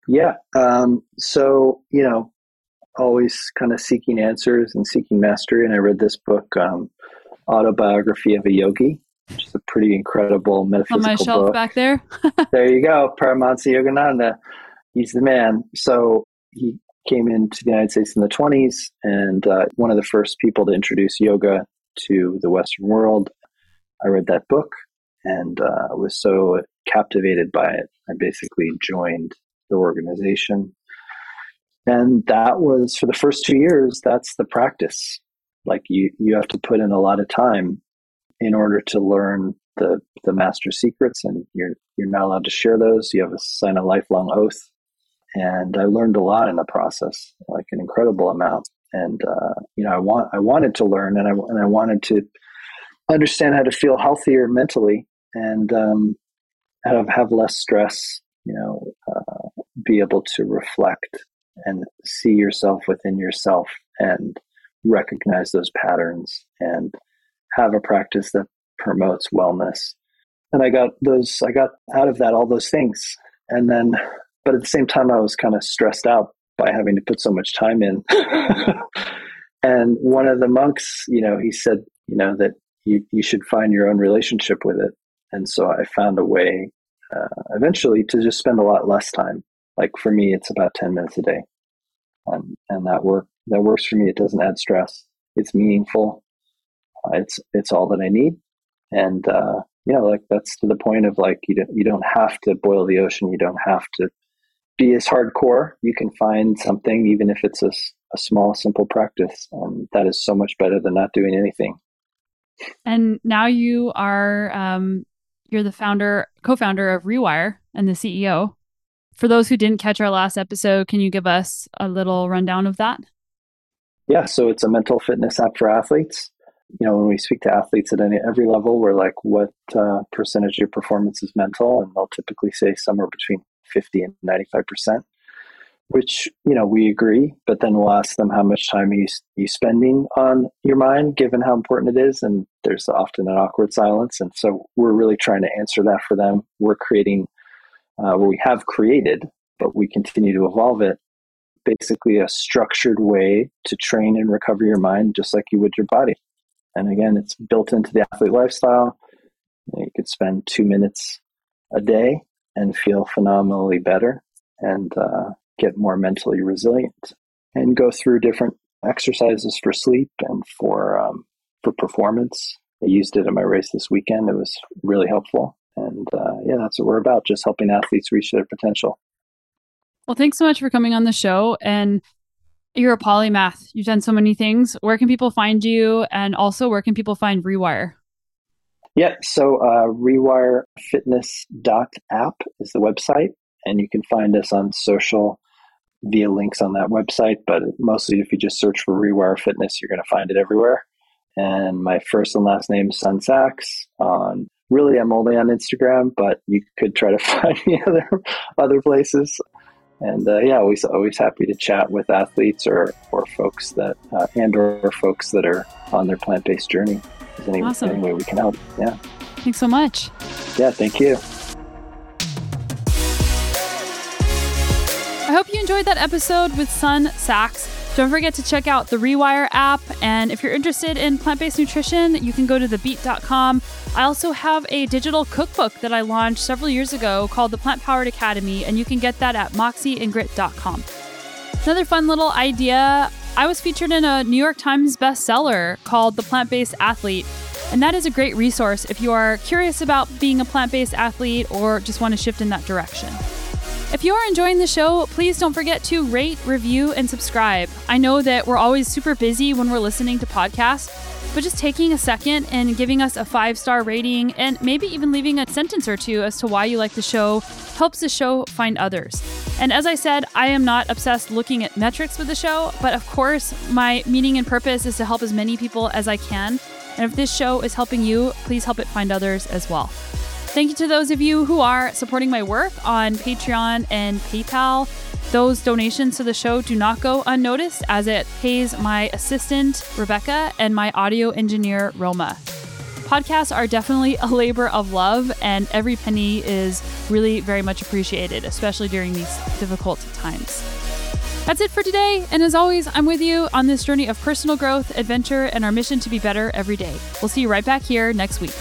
[0.08, 0.36] Yeah.
[0.56, 2.32] Um, so you know,
[2.96, 5.66] always kind of seeking answers and seeking mastery.
[5.66, 6.88] And I read this book, um,
[7.48, 8.98] Autobiography of a Yogi,
[9.28, 11.52] which is a pretty incredible metaphysical On my shelf book.
[11.52, 12.02] back there.
[12.50, 14.38] there you go, Paramahansa Yogananda.
[14.94, 15.64] He's the man.
[15.74, 20.02] So he came into the United States in the 20s and uh, one of the
[20.02, 21.64] first people to introduce yoga
[22.06, 23.30] to the Western world.
[24.04, 24.74] I read that book
[25.24, 27.88] and uh, was so captivated by it.
[28.08, 29.32] I basically joined
[29.70, 30.74] the organization.
[31.86, 35.20] And that was for the first two years, that's the practice.
[35.64, 37.80] Like you, you have to put in a lot of time
[38.40, 42.78] in order to learn the the master secrets, and you're you're not allowed to share
[42.78, 43.10] those.
[43.12, 44.58] You have to sign a lifelong oath,
[45.34, 48.68] and I learned a lot in the process, like an incredible amount.
[48.92, 52.02] And uh, you know, I want I wanted to learn, and I and I wanted
[52.04, 52.22] to
[53.10, 56.16] understand how to feel healthier mentally, and um,
[56.84, 58.20] have have less stress.
[58.44, 61.24] You know, uh, be able to reflect
[61.64, 63.68] and see yourself within yourself,
[63.98, 64.36] and
[64.84, 66.94] recognize those patterns, and
[67.54, 68.46] have a practice that
[68.78, 69.94] promotes wellness.
[70.52, 73.16] And I got those, I got out of that all those things.
[73.48, 73.92] And then,
[74.46, 77.20] but at the same time, I was kind of stressed out by having to put
[77.20, 78.02] so much time in.
[79.62, 82.52] and one of the monks, you know, he said, you know, that
[82.84, 84.94] you, you should find your own relationship with it.
[85.32, 86.70] And so I found a way
[87.14, 89.42] uh, eventually to just spend a lot less time.
[89.76, 91.40] Like for me, it's about 10 minutes a day.
[92.32, 94.08] Um, and that work that works for me.
[94.10, 95.04] It doesn't add stress.
[95.36, 96.22] It's meaningful.
[97.04, 98.34] Uh, it's it's all that I need,
[98.90, 102.04] and uh, you know, like that's to the point of like you don't you don't
[102.04, 103.30] have to boil the ocean.
[103.30, 104.08] You don't have to
[104.78, 105.72] be as hardcore.
[105.82, 107.70] You can find something, even if it's a,
[108.14, 111.78] a small, simple practice, and that is so much better than not doing anything.
[112.84, 115.04] And now you are um,
[115.48, 118.54] you're the founder, co-founder of Rewire, and the CEO.
[119.14, 122.66] For those who didn't catch our last episode, can you give us a little rundown
[122.66, 123.00] of that?
[124.08, 126.30] Yeah, so it's a mental fitness app for athletes
[126.68, 130.00] you know, when we speak to athletes at any every level, we're like, what uh,
[130.12, 131.82] percentage of your performance is mental?
[131.82, 133.42] And they'll typically say somewhere between
[133.72, 135.02] 50 and 95%,
[135.88, 137.34] which, you know, we agree.
[137.46, 139.06] But then we'll ask them how much time you,
[139.36, 142.22] you spending on your mind, given how important it is.
[142.22, 144.20] And there's often an awkward silence.
[144.20, 146.42] And so we're really trying to answer that for them.
[146.58, 147.26] We're creating,
[147.98, 149.24] uh, we have created,
[149.58, 150.98] but we continue to evolve it
[151.66, 155.86] basically a structured way to train and recover your mind just like you would your
[155.90, 156.14] body.
[156.74, 158.98] And again, it's built into the athlete lifestyle.
[159.76, 161.20] You could spend two minutes
[161.74, 162.22] a day
[162.56, 164.22] and feel phenomenally better
[164.60, 167.12] and uh, get more mentally resilient
[167.54, 168.54] and go through different
[168.86, 171.24] exercises for sleep and for um,
[171.62, 172.56] for performance.
[172.82, 174.28] I used it in my race this weekend.
[174.28, 175.56] It was really helpful.
[175.76, 178.98] And uh, yeah, that's what we're about, just helping athletes reach their potential.
[180.06, 181.56] Well, thanks so much for coming on the show.
[181.60, 182.02] And
[182.74, 183.70] you're a polymath.
[183.72, 184.76] You've done so many things.
[184.80, 186.06] Where can people find you?
[186.10, 187.94] And also, where can people find Rewire?
[188.96, 193.34] Yeah, so uh, rewirefitness.app is the website,
[193.66, 195.38] and you can find us on social
[196.02, 197.36] via links on that website.
[197.46, 200.86] But mostly, if you just search for Rewire Fitness, you're going to find it everywhere.
[201.36, 203.86] And my first and last name is Sun Sachs.
[203.98, 208.08] On really, I'm only on Instagram, but you could try to find me other
[208.56, 209.38] other places
[210.00, 214.26] and uh, yeah, always always happy to chat with athletes or or folks that uh,
[214.34, 217.00] and or folks that are on their plant based journey.
[217.46, 217.90] Any, awesome.
[217.90, 218.56] any way we can help.
[218.78, 218.96] Yeah.
[219.36, 220.10] Thanks so much.
[220.58, 221.16] Yeah, thank you.
[225.28, 227.76] I hope you enjoyed that episode with Sun Sachs.
[227.96, 229.80] Don't forget to check out the Rewire app.
[230.02, 233.62] And if you're interested in plant based nutrition, you can go to thebeet.com.
[233.96, 237.82] I also have a digital cookbook that I launched several years ago called the Plant
[237.82, 240.84] Powered Academy, and you can get that at moxieandgrit.com.
[241.64, 246.22] Another fun little idea I was featured in a New York Times bestseller called The
[246.22, 247.26] Plant Based Athlete.
[247.70, 250.94] And that is a great resource if you are curious about being a plant based
[250.94, 253.10] athlete or just want to shift in that direction.
[253.92, 257.68] If you are enjoying the show, please don't forget to rate, review, and subscribe.
[257.90, 261.92] I know that we're always super busy when we're listening to podcasts, but just taking
[261.92, 265.86] a second and giving us a five star rating and maybe even leaving a sentence
[265.88, 267.40] or two as to why you like the show
[267.76, 269.22] helps the show find others.
[269.58, 272.94] And as I said, I am not obsessed looking at metrics with the show, but
[272.94, 276.60] of course, my meaning and purpose is to help as many people as I can.
[276.98, 279.86] And if this show is helping you, please help it find others as well.
[279.86, 284.88] Thank you to those of you who are supporting my work on Patreon and PayPal.
[285.32, 290.52] Those donations to the show do not go unnoticed as it pays my assistant, Rebecca,
[290.58, 292.38] and my audio engineer, Roma.
[293.06, 298.44] Podcasts are definitely a labor of love, and every penny is really very much appreciated,
[298.44, 300.60] especially during these difficult times.
[301.46, 304.56] That's it for today, and as always, I'm with you on this journey of personal
[304.56, 306.96] growth, adventure, and our mission to be better every day.
[307.22, 308.54] We'll see you right back here next week.